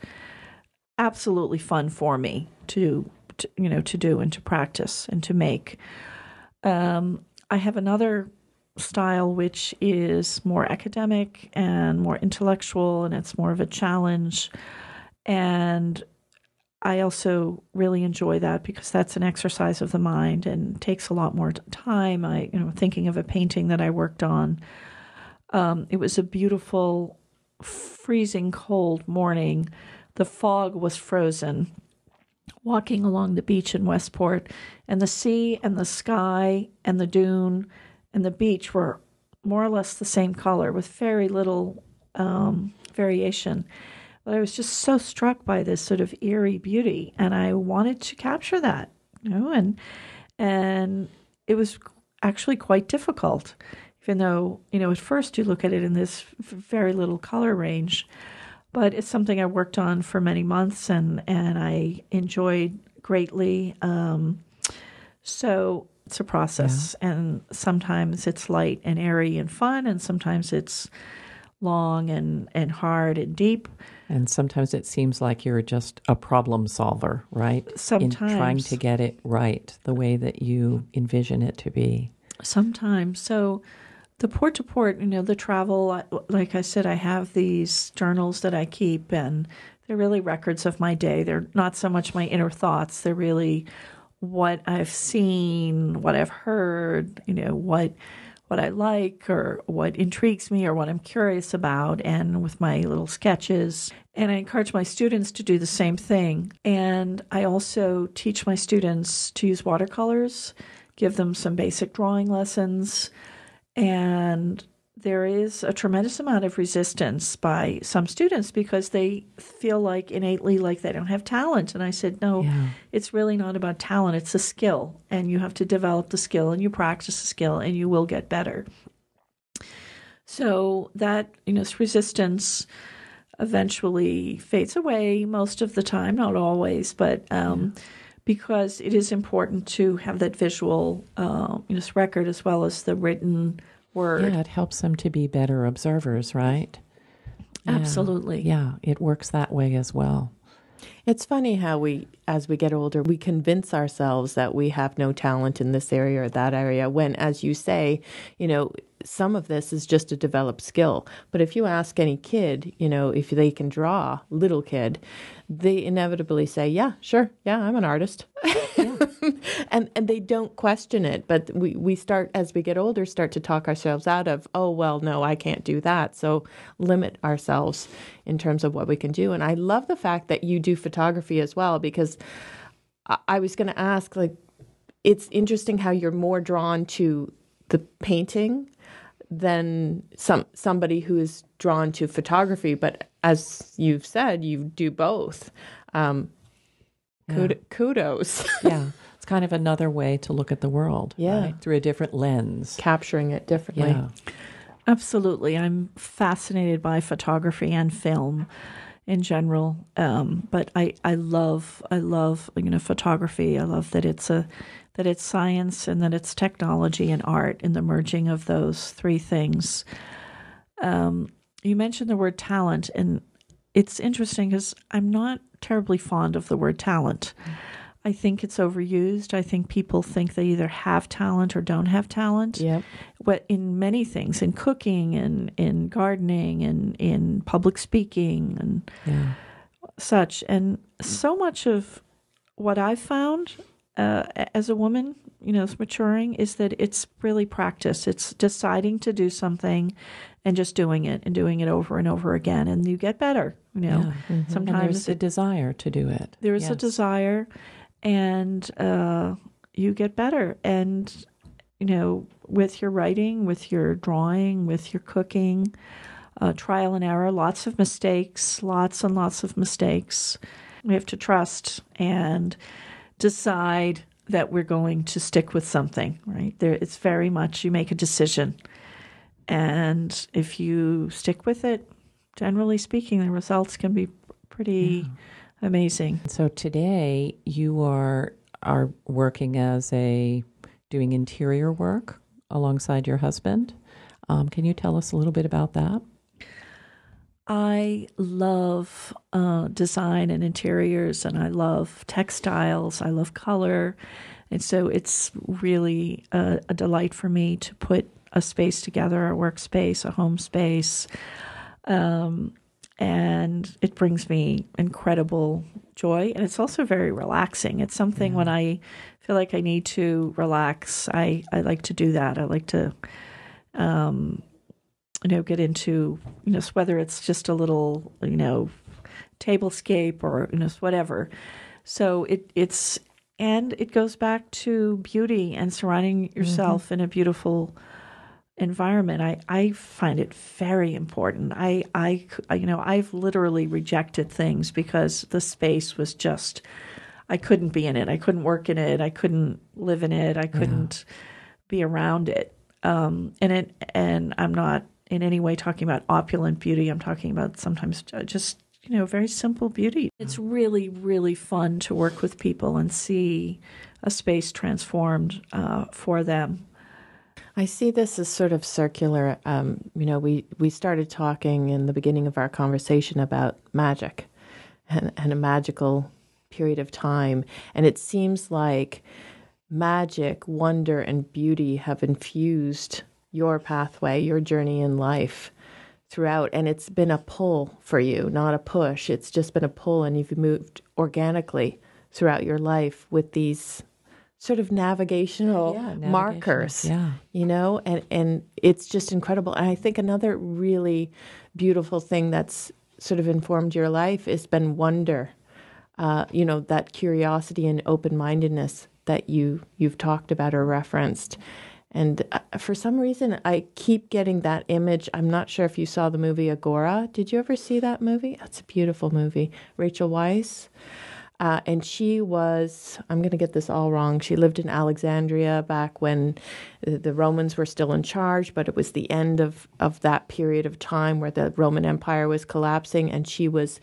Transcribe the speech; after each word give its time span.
absolutely 0.98 1.58
fun 1.58 1.90
for 1.90 2.18
me 2.18 2.48
to, 2.68 3.10
to 3.38 3.50
you 3.58 3.70
know 3.70 3.82
to 3.82 3.98
do 3.98 4.20
and 4.20 4.32
to 4.34 4.42
practice 4.42 5.08
and 5.10 5.24
to 5.24 5.34
make. 5.34 5.78
Um, 6.64 7.26
I 7.52 7.58
have 7.58 7.76
another 7.76 8.32
style 8.78 9.36
which 9.36 9.76
is 9.82 10.44
more 10.46 10.72
academic 10.72 11.50
and 11.54 12.00
more 12.00 12.16
intellectual, 12.16 13.04
and 13.04 13.14
it's 13.14 13.38
more 13.38 13.52
of 13.52 13.60
a 13.60 13.66
challenge. 13.66 14.50
And 15.26 16.02
I 16.82 17.02
also 17.02 17.62
really 17.74 18.04
enjoy 18.04 18.40
that 18.40 18.64
because 18.64 18.90
that's 18.90 19.18
an 19.18 19.24
exercise 19.24 19.82
of 19.82 19.92
the 19.92 20.00
mind 20.00 20.46
and 20.46 20.82
takes 20.82 21.10
a 21.10 21.14
lot 21.14 21.36
more 21.36 21.52
time. 21.52 22.24
I, 22.24 22.50
you 22.54 22.60
know, 22.60 22.72
thinking 22.74 23.10
of 23.10 23.18
a 23.18 23.24
painting 23.24 23.68
that 23.68 23.82
I 23.82 23.90
worked 23.90 24.24
on. 24.24 24.62
Um, 25.52 25.86
it 25.90 25.98
was 25.98 26.18
a 26.18 26.24
beautiful, 26.24 27.20
freezing 27.62 28.52
cold 28.52 29.06
morning. 29.08 29.70
The 30.16 30.26
fog 30.26 30.74
was 30.74 30.96
frozen, 30.96 31.70
walking 32.64 33.04
along 33.04 33.36
the 33.36 33.42
beach 33.42 33.76
in 33.76 33.86
Westport, 33.86 34.50
and 34.88 35.02
the 35.02 35.08
sea 35.08 35.60
and 35.64 35.78
the 35.78 35.86
sky 35.86 36.70
and 36.86 37.00
the 37.00 37.08
dune 37.08 37.68
and 38.14 38.26
the 38.26 38.32
beach 38.32 38.74
were 38.74 39.02
more 39.44 39.64
or 39.64 39.70
less 39.70 39.94
the 39.94 40.06
same 40.06 40.36
color 40.36 40.72
with 40.72 40.88
very 40.88 41.28
little 41.28 41.84
um, 42.16 42.74
variation. 42.94 43.66
But 44.24 44.36
I 44.36 44.40
was 44.40 44.56
just 44.56 44.74
so 44.74 44.98
struck 44.98 45.44
by 45.46 45.64
this 45.64 45.82
sort 45.82 46.02
of 46.02 46.14
eerie 46.22 46.60
beauty, 46.60 47.14
and 47.18 47.34
I 47.34 47.54
wanted 47.54 48.02
to 48.02 48.16
capture 48.16 48.62
that, 48.62 48.92
you 49.22 49.30
know, 49.30 49.52
and 49.52 49.80
and 50.38 51.10
it 51.48 51.56
was 51.56 51.80
actually 52.22 52.56
quite 52.56 52.88
difficult, 52.88 53.56
even 54.04 54.20
though 54.20 54.60
you 54.72 54.80
know 54.80 54.92
at 54.92 55.00
first 55.00 55.38
you 55.38 55.44
look 55.44 55.66
at 55.66 55.74
it 55.74 55.84
in 55.84 55.94
this 55.94 56.24
very 56.40 56.94
little 56.94 57.18
color 57.18 57.56
range, 57.56 58.08
but 58.74 58.94
it's 58.94 59.08
something 59.08 59.42
I 59.42 59.46
worked 59.46 59.78
on 59.78 60.02
for 60.02 60.22
many 60.22 60.44
months, 60.44 60.90
and 60.90 61.24
and 61.28 61.58
I 61.60 62.04
enjoyed 62.12 62.80
greatly. 63.02 63.76
Um, 63.82 64.44
so 65.24 65.88
it's 66.06 66.20
a 66.20 66.24
process, 66.24 66.96
yeah. 67.02 67.10
and 67.10 67.42
sometimes 67.52 68.28
it's 68.28 68.50
light 68.50 68.82
and 68.84 69.00
airy 69.00 69.38
and 69.38 69.52
fun, 69.52 69.88
and 69.88 70.02
sometimes 70.02 70.52
it's 70.54 70.90
long 71.62 72.10
and, 72.10 72.50
and 72.54 72.72
hard 72.72 73.18
and 73.18 73.36
deep. 73.36 73.68
And 74.10 74.30
sometimes 74.30 74.74
it 74.74 74.86
seems 74.86 75.22
like 75.22 75.46
you're 75.46 75.62
just 75.62 76.02
a 76.10 76.16
problem 76.16 76.68
solver, 76.68 77.26
right? 77.32 77.66
Sometimes. 77.80 78.32
In 78.32 78.38
trying 78.38 78.58
to 78.58 78.76
get 78.76 79.00
it 79.00 79.20
right 79.24 79.78
the 79.84 79.94
way 79.94 80.18
that 80.18 80.42
you 80.42 80.86
envision 80.94 81.42
it 81.42 81.58
to 81.60 81.72
be. 81.72 82.12
Sometimes. 82.42 83.22
So 83.22 83.62
the 84.22 84.28
port 84.28 84.56
to 84.56 84.64
port, 84.64 85.00
you 85.00 85.08
know, 85.08 85.24
the 85.24 85.36
travel, 85.36 86.02
like 86.30 86.54
I 86.54 86.62
said, 86.62 86.86
I 86.86 86.94
have 86.94 87.34
these 87.34 87.90
journals 87.92 88.42
that 88.42 88.54
I 88.54 88.66
keep, 88.66 89.12
and 89.12 89.48
they're 89.86 89.98
really 89.98 90.22
records 90.22 90.66
of 90.66 90.80
my 90.80 90.94
day. 90.94 91.24
They're 91.24 91.48
not 91.56 91.76
so 91.76 91.90
much 91.90 92.14
my 92.14 92.26
inner 92.28 92.52
thoughts, 92.52 93.02
they're 93.02 93.16
really 93.16 93.66
what 94.20 94.62
I've 94.68 94.92
seen, 94.92 96.04
what 96.04 96.16
I've 96.16 96.30
heard, 96.30 97.22
you 97.26 97.34
know, 97.34 97.56
what 97.56 97.94
what 98.48 98.60
I 98.60 98.68
like 98.68 99.30
or 99.30 99.64
what 99.66 99.96
intrigues 99.96 100.52
me 100.52 100.66
or 100.66 100.74
what 100.74 100.90
I'm 100.90 101.00
curious 101.00 101.54
about, 101.54 102.02
and 102.04 102.44
with 102.44 102.60
my 102.60 102.82
little 102.82 103.08
sketches. 103.08 103.94
And 104.14 104.30
I 104.30 104.36
encourage 104.36 104.74
my 104.74 104.84
students 104.84 105.32
to 105.34 105.44
do 105.44 105.58
the 105.58 105.66
same 105.66 105.96
thing. 105.96 106.52
And 106.66 107.24
I 107.32 107.46
also 107.46 108.10
teach 108.14 108.46
my 108.46 108.56
students 108.56 109.32
to 109.32 109.48
use 109.48 109.64
watercolors, 109.64 110.54
give 110.98 111.16
them 111.16 111.34
some 111.34 111.56
basic 111.56 111.94
drawing 111.94 112.28
lessons, 112.28 113.10
and 113.76 114.64
there 114.98 115.26
is 115.26 115.64
a 115.64 115.74
tremendous 115.74 116.20
amount 116.20 116.46
of 116.46 116.58
resistance 116.58 117.36
by 117.36 117.80
some 117.82 118.08
students 118.08 118.52
because 118.52 118.90
they 118.90 119.26
feel 119.38 119.80
like 119.80 120.12
innately 120.12 120.58
like 120.58 120.82
they 120.82 120.92
don't 120.92 121.08
have 121.08 121.24
talent. 121.24 121.74
And 121.74 121.84
I 121.84 121.90
said, 121.90 122.22
no, 122.22 122.44
yeah. 122.44 122.70
it's 122.92 123.14
really 123.14 123.36
not 123.36 123.56
about 123.56 123.80
talent, 123.80 124.16
it's 124.16 124.36
a 124.36 124.40
skill. 124.40 125.02
And 125.10 125.32
you 125.32 125.40
have 125.40 125.54
to 125.56 125.66
develop 125.66 126.10
the 126.10 126.18
skill 126.18 126.52
and 126.52 126.62
you 126.62 126.70
practice 126.70 127.22
the 127.22 127.28
skill 127.28 127.60
and 127.60 127.76
you 127.76 127.90
will 127.90 128.06
get 128.06 128.30
better. 128.30 128.66
So 130.26 130.92
that, 130.96 131.34
you 131.46 131.54
know, 131.54 131.64
resistance 131.80 132.68
eventually 133.40 134.38
fades 134.38 134.76
away 134.76 135.26
most 135.26 135.62
of 135.62 135.74
the 135.74 135.84
time, 135.84 136.16
not 136.16 136.36
always, 136.36 136.94
but 136.94 137.26
um, 137.32 137.74
yeah. 137.76 137.82
Because 138.34 138.80
it 138.80 138.94
is 138.94 139.12
important 139.12 139.68
to 139.68 139.98
have 139.98 140.20
that 140.20 140.34
visual 140.34 141.04
uh, 141.18 141.58
you 141.68 141.76
know, 141.76 141.82
record 141.96 142.30
as 142.30 142.46
well 142.46 142.64
as 142.64 142.84
the 142.84 142.96
written 142.96 143.60
word. 143.94 144.22
Yeah, 144.22 144.40
it 144.40 144.48
helps 144.48 144.80
them 144.80 144.96
to 144.96 145.10
be 145.10 145.28
better 145.28 145.66
observers, 145.66 146.34
right? 146.34 146.80
Absolutely. 147.68 148.42
Yeah, 148.42 148.76
yeah, 148.82 148.92
it 148.92 149.02
works 149.02 149.30
that 149.32 149.52
way 149.52 149.76
as 149.76 149.94
well. 149.94 150.32
It's 151.06 151.26
funny 151.26 151.56
how 151.56 151.78
we, 151.78 152.08
as 152.26 152.48
we 152.48 152.56
get 152.56 152.72
older, 152.72 153.04
we 153.04 153.18
convince 153.18 153.74
ourselves 153.74 154.36
that 154.36 154.56
we 154.56 154.70
have 154.70 154.98
no 154.98 155.12
talent 155.12 155.60
in 155.60 155.74
this 155.74 155.92
area 155.92 156.24
or 156.24 156.30
that 156.30 156.54
area, 156.54 156.90
when, 156.90 157.18
as 157.18 157.44
you 157.44 157.54
say, 157.54 158.02
you 158.38 158.48
know, 158.48 158.72
some 159.06 159.36
of 159.36 159.48
this 159.48 159.74
is 159.74 159.86
just 159.86 160.12
a 160.12 160.18
developed 160.18 160.62
skill. 160.62 161.08
But 161.32 161.42
if 161.42 161.56
you 161.56 161.66
ask 161.66 162.00
any 162.00 162.18
kid, 162.18 162.74
you 162.78 162.90
know, 162.90 163.10
if 163.10 163.30
they 163.30 163.52
can 163.52 163.70
draw, 163.70 164.20
little 164.30 164.62
kid, 164.62 165.00
they 165.50 165.84
inevitably 165.84 166.46
say, 166.46 166.68
"Yeah, 166.68 166.94
sure, 167.02 167.32
yeah, 167.46 167.60
I'm 167.60 167.76
an 167.76 167.84
artist," 167.84 168.26
yeah. 168.78 168.96
and 169.72 169.90
and 169.96 170.08
they 170.08 170.20
don't 170.20 170.56
question 170.56 171.06
it. 171.06 171.28
But 171.28 171.52
we 171.54 171.76
we 171.76 171.96
start 171.96 172.32
as 172.34 172.54
we 172.54 172.62
get 172.62 172.78
older, 172.78 173.06
start 173.06 173.32
to 173.34 173.40
talk 173.40 173.68
ourselves 173.68 174.08
out 174.08 174.28
of, 174.28 174.48
"Oh 174.56 174.72
well, 174.72 175.00
no, 175.00 175.24
I 175.24 175.36
can't 175.36 175.64
do 175.64 175.82
that." 175.82 176.16
So 176.16 176.44
limit 176.80 177.18
ourselves 177.24 177.88
in 178.26 178.38
terms 178.38 178.64
of 178.64 178.74
what 178.74 178.88
we 178.88 178.96
can 178.96 179.12
do. 179.12 179.32
And 179.32 179.44
I 179.44 179.54
love 179.54 179.88
the 179.88 179.96
fact 179.96 180.28
that 180.30 180.44
you 180.44 180.60
do 180.60 180.76
photography 180.76 181.42
as 181.42 181.56
well 181.56 181.80
because 181.80 182.18
I, 183.08 183.18
I 183.28 183.40
was 183.40 183.56
going 183.56 183.68
to 183.68 183.80
ask, 183.80 184.16
like, 184.16 184.34
it's 185.04 185.28
interesting 185.32 185.78
how 185.78 185.92
you're 185.92 186.12
more 186.12 186.42
drawn 186.42 186.86
to 186.86 187.34
the 187.70 187.80
painting 187.80 188.70
than 189.32 190.04
some 190.18 190.46
somebody 190.54 191.00
who 191.00 191.18
is 191.18 191.44
drawn 191.58 191.92
to 191.94 192.08
photography. 192.08 192.74
But 192.74 193.10
as 193.24 193.74
you've 193.78 194.06
said, 194.06 194.44
you 194.44 194.66
do 194.66 194.92
both. 194.92 195.50
Um, 195.94 196.30
yeah. 197.30 197.54
Kudos. 197.70 198.46
yeah. 198.64 198.88
It's 199.16 199.26
kind 199.26 199.46
of 199.46 199.54
another 199.54 199.90
way 199.90 200.18
to 200.18 200.34
look 200.34 200.52
at 200.52 200.62
the 200.62 200.70
world. 200.70 201.16
Yeah. 201.18 201.42
Right? 201.42 201.62
Through 201.62 201.78
a 201.78 201.80
different 201.80 202.14
lens. 202.14 202.76
Capturing 202.78 203.32
it 203.32 203.48
differently. 203.48 203.90
Yeah. 203.90 204.10
Absolutely. 204.88 205.58
I'm 205.58 205.90
fascinated 205.96 206.82
by 206.82 207.00
photography 207.00 207.72
and 207.72 207.94
film 207.94 208.48
in 209.08 209.22
general. 209.22 209.88
Um, 209.98 210.48
but 210.52 210.72
I, 210.76 210.94
I 211.04 211.16
love 211.16 211.82
I 211.92 211.98
love 211.98 212.50
you 212.56 212.70
know 212.70 212.80
photography. 212.80 213.58
I 213.58 213.64
love 213.64 213.92
that 213.92 214.06
it's 214.06 214.30
a 214.30 214.48
that 214.96 215.08
it's 215.08 215.24
science 215.24 215.88
and 215.88 216.02
that 216.04 216.14
it's 216.14 216.36
technology 216.36 217.12
and 217.12 217.22
art 217.26 217.62
and 217.64 217.76
the 217.76 217.82
merging 217.82 218.28
of 218.28 218.46
those 218.46 218.92
three 218.92 219.18
things. 219.18 219.86
Um, 220.82 221.30
you 221.64 221.76
mentioned 221.76 222.10
the 222.10 222.18
word 222.18 222.38
talent, 222.38 222.90
and 222.96 223.22
it's 223.74 224.00
interesting 224.00 224.50
because 224.50 224.76
I'm 224.92 225.10
not 225.10 225.40
terribly 225.62 225.98
fond 225.98 226.36
of 226.36 226.48
the 226.48 226.58
word 226.58 226.80
talent. 226.80 227.34
I 228.04 228.12
think 228.12 228.44
it's 228.44 228.58
overused. 228.58 229.34
I 229.34 229.42
think 229.42 229.68
people 229.68 230.02
think 230.02 230.34
they 230.34 230.46
either 230.46 230.68
have 230.68 231.08
talent 231.08 231.56
or 231.56 231.62
don't 231.62 231.86
have 231.86 232.10
talent. 232.10 232.60
Yep. 232.60 232.84
But 233.24 233.46
in 233.48 233.78
many 233.78 234.04
things, 234.04 234.42
in 234.42 234.54
cooking 234.54 235.16
and 235.16 235.52
in 235.58 235.88
gardening 235.88 236.64
and 236.64 236.96
in 236.98 237.42
public 237.42 237.78
speaking 237.78 238.58
and 238.60 238.92
yeah. 239.06 239.34
such. 240.00 240.44
And 240.50 240.80
so 241.00 241.36
much 241.36 241.68
of 241.68 242.02
what 242.56 242.78
I've 242.78 243.00
found 243.00 243.54
uh, 243.98 244.24
as 244.56 244.70
a 244.70 244.76
woman, 244.76 245.16
you 245.44 245.54
know, 245.54 245.68
maturing 245.78 246.34
is 246.36 246.56
that 246.56 246.74
it's 246.80 247.06
really 247.22 247.46
practice. 247.46 248.08
It's 248.08 248.34
deciding 248.34 249.00
to 249.00 249.14
do 249.14 249.30
something 249.30 249.94
and 250.44 250.56
just 250.58 250.76
doing 250.76 251.06
it 251.06 251.22
and 251.26 251.36
doing 251.36 251.60
it 251.60 251.68
over 251.68 252.00
and 252.00 252.08
over 252.08 252.34
again, 252.34 252.68
and 252.68 252.88
you 252.88 252.98
get 252.98 253.20
better. 253.20 253.56
You 253.76 253.82
know, 253.82 254.00
yeah. 254.00 254.36
mm-hmm. 254.38 254.52
sometimes 254.52 254.80
and 254.80 254.82
there's 254.82 255.10
a 255.10 255.16
desire 255.16 255.74
to 255.74 255.90
do 255.90 256.10
it. 256.10 256.36
There 256.42 256.56
is 256.56 256.64
yes. 256.64 256.72
a 256.72 256.76
desire, 256.76 257.48
and 258.04 258.70
uh, 258.80 259.36
you 259.74 259.94
get 259.94 260.16
better. 260.16 260.58
And 260.64 261.26
you 261.80 261.88
know, 261.88 262.28
with 262.48 262.82
your 262.82 262.92
writing, 262.92 263.46
with 263.46 263.72
your 263.72 263.96
drawing, 263.96 264.68
with 264.68 264.94
your 264.94 265.02
cooking, 265.02 265.74
uh, 266.40 266.54
trial 266.54 266.94
and 266.94 267.04
error, 267.04 267.32
lots 267.32 267.66
of 267.66 267.80
mistakes, 267.80 268.62
lots 268.62 269.04
and 269.04 269.16
lots 269.16 269.44
of 269.44 269.58
mistakes. 269.58 270.38
We 270.84 270.94
have 270.94 271.06
to 271.08 271.18
trust 271.18 271.82
and 271.96 272.56
decide 273.20 274.04
that 274.30 274.52
we're 274.52 274.64
going 274.64 275.04
to 275.06 275.20
stick 275.20 275.54
with 275.54 275.68
something, 275.68 276.20
right? 276.26 276.54
There, 276.60 276.74
it's 276.74 276.98
very 276.98 277.30
much 277.30 277.64
you 277.64 277.72
make 277.72 277.92
a 277.92 277.96
decision. 277.96 278.56
And 279.48 280.28
if 280.34 280.60
you 280.60 281.10
stick 281.10 281.46
with 281.46 281.66
it, 281.66 281.92
generally 282.36 282.78
speaking, 282.78 283.20
the 283.20 283.30
results 283.30 283.76
can 283.76 283.94
be 283.94 284.08
pretty 284.50 285.06
yeah. 285.06 285.12
Amazing. 285.62 286.22
So 286.28 286.48
today 286.48 287.36
you 287.46 287.82
are 287.82 288.34
are 288.64 288.90
working 289.08 289.58
as 289.58 289.92
a 289.92 290.44
doing 290.90 291.14
interior 291.14 291.72
work 291.72 292.22
alongside 292.50 293.08
your 293.08 293.18
husband. 293.18 293.74
Um, 294.30 294.50
can 294.50 294.66
you 294.66 294.74
tell 294.74 294.98
us 294.98 295.12
a 295.12 295.18
little 295.18 295.32
bit 295.32 295.46
about 295.46 295.74
that? 295.74 296.02
I 297.48 298.08
love 298.18 299.14
uh, 299.34 299.68
design 299.70 300.30
and 300.30 300.44
interiors, 300.44 301.26
and 301.26 301.38
I 301.38 301.48
love 301.48 302.06
textiles. 302.08 303.02
I 303.02 303.10
love 303.10 303.34
color. 303.34 303.98
And 304.52 304.62
so 304.62 304.88
it's 304.88 305.32
really 305.48 306.24
a, 306.32 306.60
a 306.70 306.74
delight 306.74 307.14
for 307.14 307.30
me 307.30 307.58
to 307.58 307.76
put 307.76 308.08
a 308.34 308.42
space 308.42 308.82
together, 308.82 309.28
a 309.28 309.36
workspace, 309.36 310.06
a 310.06 310.12
home 310.12 310.38
space. 310.38 311.08
Um, 311.86 312.54
and 313.02 313.76
it 313.82 313.96
brings 313.96 314.30
me 314.30 314.68
incredible 314.78 315.66
joy. 315.96 316.32
And 316.36 316.46
it's 316.46 316.60
also 316.60 316.86
very 316.86 317.12
relaxing. 317.12 317.80
It's 317.80 317.96
something 317.96 318.34
yeah. 318.34 318.38
when 318.38 318.48
I 318.48 318.80
feel 319.22 319.36
like 319.36 319.56
I 319.56 319.62
need 319.62 319.86
to 319.86 320.36
relax, 320.38 321.10
I, 321.10 321.44
I 321.52 321.62
like 321.62 321.82
to 321.84 321.94
do 321.94 322.12
that. 322.12 322.38
I 322.38 322.44
like 322.44 322.68
to 322.68 322.94
um, 323.74 324.44
you 325.24 325.30
know, 325.30 325.42
get 325.42 325.60
into, 325.60 326.20
you 326.44 326.52
know, 326.52 326.60
whether 326.74 327.00
it's 327.00 327.26
just 327.26 327.50
a 327.50 327.54
little, 327.54 328.12
you 328.22 328.38
know, 328.38 328.70
tablescape 329.40 330.24
or, 330.24 330.48
you 330.52 330.60
know, 330.60 330.68
whatever. 330.80 331.30
So 331.84 332.26
it 332.26 332.52
it's 332.54 333.00
and 333.40 333.74
it 333.80 333.92
goes 333.92 334.16
back 334.16 334.50
to 334.52 334.98
beauty 334.98 335.56
and 335.56 335.74
surrounding 335.74 336.32
yourself 336.36 336.92
in 336.92 337.02
a 337.02 337.08
beautiful 337.08 337.76
environment. 338.58 339.22
I, 339.22 339.40
I 339.50 339.72
find 339.72 340.20
it 340.20 340.34
very 340.34 340.94
important. 340.94 341.54
I, 341.56 341.84
I 341.96 342.28
you 342.54 342.66
know 342.66 342.82
I've 342.84 343.14
literally 343.14 343.68
rejected 343.68 344.30
things 344.30 344.72
because 344.72 345.22
the 345.30 345.42
space 345.42 345.98
was 345.98 346.14
just 346.14 346.62
I 347.30 347.38
couldn't 347.38 347.70
be 347.70 347.88
in 347.88 347.96
it. 347.96 348.10
I 348.10 348.18
couldn't 348.18 348.44
work 348.44 348.70
in 348.70 348.78
it. 348.78 349.00
I 349.00 349.10
couldn't 349.10 349.62
live 349.76 350.04
in 350.04 350.12
it. 350.12 350.36
I 350.36 350.48
couldn't 350.48 351.06
be 351.70 351.82
around 351.82 352.28
it. 352.28 352.54
Um, 352.84 353.34
and 353.42 353.52
it 353.52 353.72
and 353.94 354.34
I'm 354.38 354.54
not 354.54 354.86
in 355.10 355.24
any 355.24 355.40
way 355.40 355.56
talking 355.56 355.88
about 355.88 356.04
opulent 356.10 356.60
beauty. 356.60 356.90
I'm 356.90 357.00
talking 357.00 357.32
about 357.32 357.58
sometimes 357.58 358.04
just 358.26 358.62
you 358.84 358.98
know 358.98 359.06
very 359.06 359.28
simple 359.28 359.70
beauty. 359.70 360.10
It's 360.20 360.38
really 360.38 360.90
really 360.90 361.36
fun 361.36 361.80
to 361.82 361.96
work 361.96 362.22
with 362.22 362.38
people 362.38 362.78
and 362.78 362.92
see 362.92 363.60
a 364.04 364.12
space 364.12 364.52
transformed 364.52 365.42
uh, 365.54 365.86
for 365.92 366.24
them. 366.24 366.66
I 367.56 367.66
see 367.66 367.92
this 367.92 368.18
as 368.18 368.30
sort 368.30 368.54
of 368.54 368.64
circular. 368.64 369.38
Um, 369.46 369.82
you 369.96 370.06
know, 370.06 370.20
we, 370.20 370.46
we 370.58 370.70
started 370.70 371.10
talking 371.10 371.70
in 371.70 371.86
the 371.86 371.94
beginning 371.94 372.28
of 372.28 372.38
our 372.38 372.50
conversation 372.50 373.20
about 373.20 373.58
magic 373.74 374.28
and, 374.90 375.12
and 375.18 375.34
a 375.34 375.36
magical 375.36 376.10
period 376.50 376.80
of 376.80 376.92
time. 376.92 377.44
And 377.74 377.86
it 377.86 377.98
seems 377.98 378.52
like 378.52 379.04
magic, 379.70 380.48
wonder, 380.48 381.02
and 381.02 381.32
beauty 381.32 381.78
have 381.78 382.04
infused 382.04 383.04
your 383.32 383.60
pathway, 383.60 384.22
your 384.22 384.40
journey 384.40 384.82
in 384.82 384.98
life 384.98 385.52
throughout. 386.10 386.50
And 386.54 386.68
it's 386.68 386.90
been 386.90 387.12
a 387.12 387.18
pull 387.18 387.78
for 387.82 388.00
you, 388.00 388.30
not 388.30 388.54
a 388.54 388.60
push. 388.60 389.10
It's 389.10 389.32
just 389.32 389.54
been 389.54 389.64
a 389.64 389.70
pull, 389.70 390.04
and 390.04 390.18
you've 390.18 390.38
moved 390.38 390.82
organically 390.98 391.80
throughout 392.12 392.44
your 392.44 392.58
life 392.58 393.08
with 393.10 393.32
these 393.32 393.84
sort 394.42 394.58
of 394.58 394.72
navigational 394.72 395.76
Yeah, 395.76 396.10
markers 396.10 396.84
yeah. 396.86 397.12
you 397.32 397.46
know 397.46 397.80
and 397.86 398.02
and 398.10 398.42
it's 398.58 398.88
just 398.88 399.12
incredible. 399.12 399.54
And 399.54 399.68
i 399.70 399.76
think 399.76 399.98
another 400.00 400.36
really 400.36 401.12
beautiful 401.56 402.00
thing 402.00 402.32
that's 402.32 402.72
sort 402.98 403.20
of 403.20 403.28
informed 403.28 403.76
your 403.76 403.90
life 403.90 404.26
has 404.26 404.48
been 404.48 404.76
wonder 404.78 405.30
uh, 406.00 406.26
you 406.32 406.44
know 406.44 406.60
that 406.62 406.92
curiosity 406.92 407.68
and 407.68 407.84
open-mindedness 407.86 408.88
that 409.06 409.30
you 409.30 409.62
you've 409.78 409.98
talked 410.00 410.32
about 410.32 410.54
or 410.56 410.66
referenced. 410.66 411.38
And 411.92 412.16
uh, 412.32 412.40
for 412.58 412.74
some 412.74 413.00
reason 413.00 413.40
i 413.46 413.66
keep 413.76 414.10
getting 414.10 414.42
that 414.42 414.64
image. 414.70 415.06
I'm 415.14 415.30
not 415.30 415.50
sure 415.52 415.66
if 415.68 415.78
you 415.78 415.86
saw 415.86 416.10
the 416.10 416.18
movie 416.28 416.50
agora. 416.50 417.10
Did 417.14 417.32
you 417.32 417.38
ever 417.38 417.56
see 417.56 417.80
that 417.82 418.02
movie? 418.02 418.38
That's 418.40 418.62
a 418.62 418.64
beautiful 418.64 419.10
movie. 419.22 419.52
Rachel 419.78 420.10
weisz 420.10 420.70
uh, 421.42 421.60
and 421.66 421.84
she 421.84 422.22
was, 422.22 423.00
I'm 423.10 423.20
going 423.24 423.32
to 423.32 423.38
get 423.38 423.54
this 423.54 423.68
all 423.68 423.92
wrong. 423.92 424.20
She 424.20 424.36
lived 424.36 424.60
in 424.60 424.70
Alexandria 424.70 425.66
back 425.68 426.00
when 426.00 426.38
the 426.82 427.14
Romans 427.14 427.58
were 427.58 427.66
still 427.66 427.94
in 427.94 428.04
charge, 428.04 428.54
but 428.54 428.68
it 428.68 428.76
was 428.76 428.92
the 428.92 429.10
end 429.10 429.40
of, 429.40 429.68
of 429.80 430.00
that 430.02 430.28
period 430.28 430.68
of 430.68 430.78
time 430.78 431.20
where 431.20 431.32
the 431.32 431.52
Roman 431.58 431.84
Empire 431.84 432.28
was 432.28 432.46
collapsing. 432.46 433.12
And 433.12 433.28
she 433.28 433.48
was, 433.48 433.80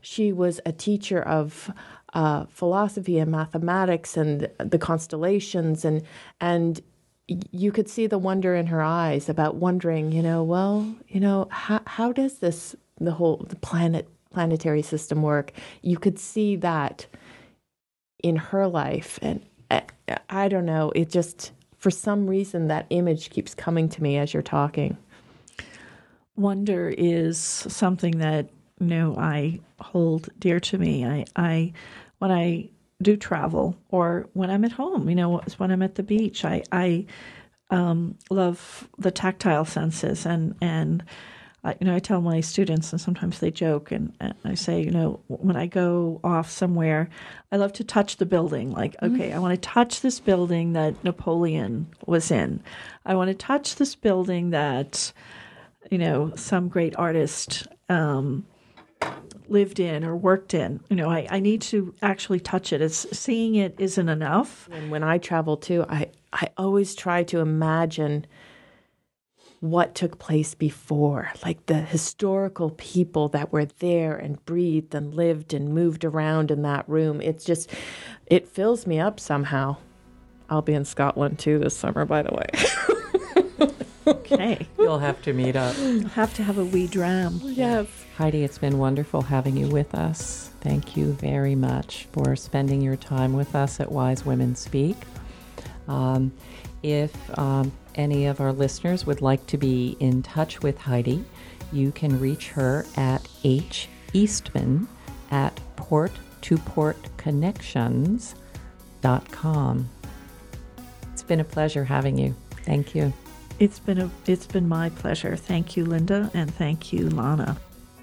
she 0.00 0.32
was 0.32 0.62
a 0.64 0.72
teacher 0.72 1.20
of 1.20 1.70
uh, 2.14 2.46
philosophy 2.46 3.18
and 3.18 3.30
mathematics 3.30 4.16
and 4.16 4.48
the 4.58 4.78
constellations. 4.78 5.84
And, 5.84 6.04
and 6.40 6.80
you 7.28 7.70
could 7.70 7.90
see 7.90 8.06
the 8.06 8.16
wonder 8.16 8.54
in 8.54 8.68
her 8.68 8.80
eyes 8.80 9.28
about 9.28 9.56
wondering, 9.56 10.10
you 10.10 10.22
know, 10.22 10.42
well, 10.42 10.94
you 11.08 11.20
know, 11.20 11.48
how, 11.50 11.82
how 11.86 12.12
does 12.12 12.38
this, 12.38 12.74
the 12.98 13.12
whole, 13.12 13.44
the 13.46 13.56
planet 13.56 14.08
planetary 14.34 14.82
system 14.82 15.22
work, 15.22 15.52
you 15.82 15.96
could 15.96 16.18
see 16.18 16.56
that 16.56 17.06
in 18.22 18.36
her 18.36 18.66
life. 18.66 19.18
And 19.22 19.42
I, 19.70 19.82
I 20.28 20.48
don't 20.48 20.66
know, 20.66 20.92
it 20.94 21.10
just, 21.10 21.52
for 21.78 21.90
some 21.90 22.26
reason, 22.26 22.68
that 22.68 22.86
image 22.90 23.30
keeps 23.30 23.54
coming 23.54 23.88
to 23.90 24.02
me 24.02 24.18
as 24.18 24.34
you're 24.34 24.42
talking. 24.42 24.98
Wonder 26.36 26.92
is 26.96 27.38
something 27.38 28.18
that 28.18 28.50
you 28.80 28.86
know 28.86 29.16
I 29.16 29.60
hold 29.80 30.28
dear 30.38 30.58
to 30.60 30.78
me. 30.78 31.06
I, 31.06 31.24
I 31.36 31.72
when 32.18 32.32
I 32.32 32.70
do 33.02 33.16
travel 33.16 33.76
or 33.90 34.28
when 34.32 34.50
I'm 34.50 34.64
at 34.64 34.72
home, 34.72 35.08
you 35.08 35.14
know, 35.14 35.40
when 35.58 35.70
I'm 35.70 35.82
at 35.82 35.94
the 35.94 36.02
beach, 36.02 36.44
I, 36.44 36.62
I 36.72 37.06
um, 37.70 38.16
love 38.30 38.88
the 38.98 39.10
tactile 39.10 39.64
senses 39.64 40.26
and 40.26 40.54
and 40.60 41.04
I, 41.64 41.76
you 41.80 41.86
know, 41.86 41.94
I 41.94 41.98
tell 41.98 42.20
my 42.20 42.40
students, 42.40 42.92
and 42.92 43.00
sometimes 43.00 43.38
they 43.38 43.50
joke, 43.50 43.90
and, 43.90 44.12
and, 44.20 44.34
I 44.44 44.54
say, 44.54 44.82
you 44.82 44.90
know, 44.90 45.20
when 45.28 45.56
I 45.56 45.66
go 45.66 46.20
off 46.22 46.50
somewhere, 46.50 47.08
I 47.50 47.56
love 47.56 47.72
to 47.74 47.84
touch 47.84 48.18
the 48.18 48.26
building. 48.26 48.72
Like, 48.72 48.96
okay, 49.02 49.32
I 49.32 49.38
want 49.38 49.54
to 49.54 49.68
touch 49.68 50.02
this 50.02 50.20
building 50.20 50.74
that 50.74 51.02
Napoleon 51.02 51.86
was 52.06 52.30
in. 52.30 52.62
I 53.06 53.14
want 53.14 53.28
to 53.28 53.34
touch 53.34 53.76
this 53.76 53.94
building 53.94 54.50
that, 54.50 55.12
you 55.90 55.96
know, 55.96 56.32
some 56.36 56.68
great 56.68 56.94
artist 56.96 57.66
um, 57.88 58.44
lived 59.48 59.80
in 59.80 60.04
or 60.04 60.14
worked 60.14 60.52
in. 60.52 60.80
You 60.90 60.96
know, 60.96 61.08
I, 61.08 61.26
I 61.30 61.40
need 61.40 61.62
to 61.62 61.94
actually 62.02 62.40
touch 62.40 62.74
it. 62.74 62.82
It's, 62.82 63.06
seeing 63.16 63.54
it 63.54 63.74
isn't 63.78 64.08
enough. 64.08 64.68
And 64.70 64.90
when 64.90 65.02
I 65.02 65.16
travel 65.16 65.56
too, 65.56 65.86
I, 65.88 66.10
I 66.32 66.48
always 66.58 66.94
try 66.94 67.22
to 67.24 67.40
imagine 67.40 68.26
what 69.70 69.94
took 69.94 70.18
place 70.18 70.54
before, 70.54 71.30
like 71.44 71.66
the 71.66 71.80
historical 71.80 72.70
people 72.70 73.28
that 73.28 73.52
were 73.52 73.64
there 73.64 74.16
and 74.16 74.44
breathed 74.44 74.94
and 74.94 75.14
lived 75.14 75.54
and 75.54 75.74
moved 75.74 76.04
around 76.04 76.50
in 76.50 76.62
that 76.62 76.88
room. 76.88 77.20
It's 77.20 77.44
just, 77.44 77.70
it 78.26 78.48
fills 78.48 78.86
me 78.86 78.98
up 79.00 79.18
somehow. 79.20 79.76
I'll 80.50 80.62
be 80.62 80.74
in 80.74 80.84
Scotland 80.84 81.38
too 81.38 81.58
this 81.58 81.76
summer, 81.76 82.04
by 82.04 82.22
the 82.22 82.34
way. 82.34 82.46
Okay. 84.06 84.66
You'll 84.78 84.98
have 84.98 85.22
to 85.22 85.32
meet 85.32 85.56
up. 85.56 85.74
I'll 85.78 86.00
have 86.08 86.34
to 86.34 86.42
have 86.42 86.58
a 86.58 86.64
wee 86.64 86.86
dram. 86.86 87.40
yes. 87.42 87.86
Heidi, 88.16 88.44
it's 88.44 88.58
been 88.58 88.78
wonderful 88.78 89.22
having 89.22 89.56
you 89.56 89.68
with 89.68 89.94
us. 89.94 90.50
Thank 90.60 90.96
you 90.96 91.12
very 91.14 91.54
much 91.54 92.06
for 92.12 92.36
spending 92.36 92.80
your 92.80 92.96
time 92.96 93.32
with 93.32 93.54
us 93.54 93.80
at 93.80 93.90
Wise 93.90 94.24
Women 94.24 94.54
Speak. 94.54 94.96
Um, 95.88 96.32
if 96.82 97.12
um, 97.38 97.72
any 97.94 98.26
of 98.26 98.40
our 98.40 98.52
listeners 98.52 99.06
would 99.06 99.22
like 99.22 99.46
to 99.48 99.58
be 99.58 99.96
in 100.00 100.22
touch 100.22 100.62
with 100.62 100.78
Heidi, 100.78 101.24
you 101.72 101.92
can 101.92 102.20
reach 102.20 102.50
her 102.50 102.84
at 102.96 103.26
H. 103.42 103.88
Eastman 104.12 104.86
at 105.30 105.58
port 105.76 106.12
to 106.42 106.58
port 106.58 106.96
connections.com. 107.16 109.88
It's 111.12 111.22
been 111.22 111.40
a 111.40 111.44
pleasure 111.44 111.84
having 111.84 112.18
you. 112.18 112.34
Thank 112.64 112.94
you. 112.94 113.12
It's 113.58 113.78
been 113.78 113.98
a 113.98 114.10
it's 114.26 114.46
been 114.46 114.68
my 114.68 114.90
pleasure. 114.90 115.36
Thank 115.36 115.76
you, 115.76 115.84
Linda, 115.84 116.30
and 116.34 116.52
thank 116.54 116.92
you, 116.92 117.08
Lana. 117.10 117.56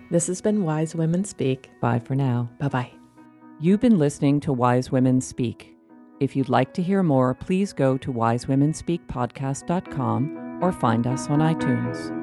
This 0.10 0.28
has 0.28 0.42
been 0.42 0.64
Wise 0.64 0.96
Women 0.96 1.26
Speak. 1.26 1.70
Bye 1.82 2.00
for 2.00 2.16
now. 2.16 2.50
Bye 2.60 2.68
bye. 2.70 2.92
You've 3.60 3.80
been 3.80 3.98
listening 3.98 4.40
to 4.42 4.54
Wise 4.54 4.92
Women 4.92 5.22
Speak. 5.22 5.76
If 6.22 6.36
you'd 6.36 6.50
like 6.50 6.74
to 6.76 6.84
hear 6.84 7.02
more, 7.02 7.34
please 7.34 7.74
go 7.74 7.98
to 7.98 8.14
wisewomenspeakpodcast.com 8.14 10.60
or 10.62 10.72
find 10.72 11.08
us 11.08 11.28
on 11.28 11.40
iTunes. 11.40 12.21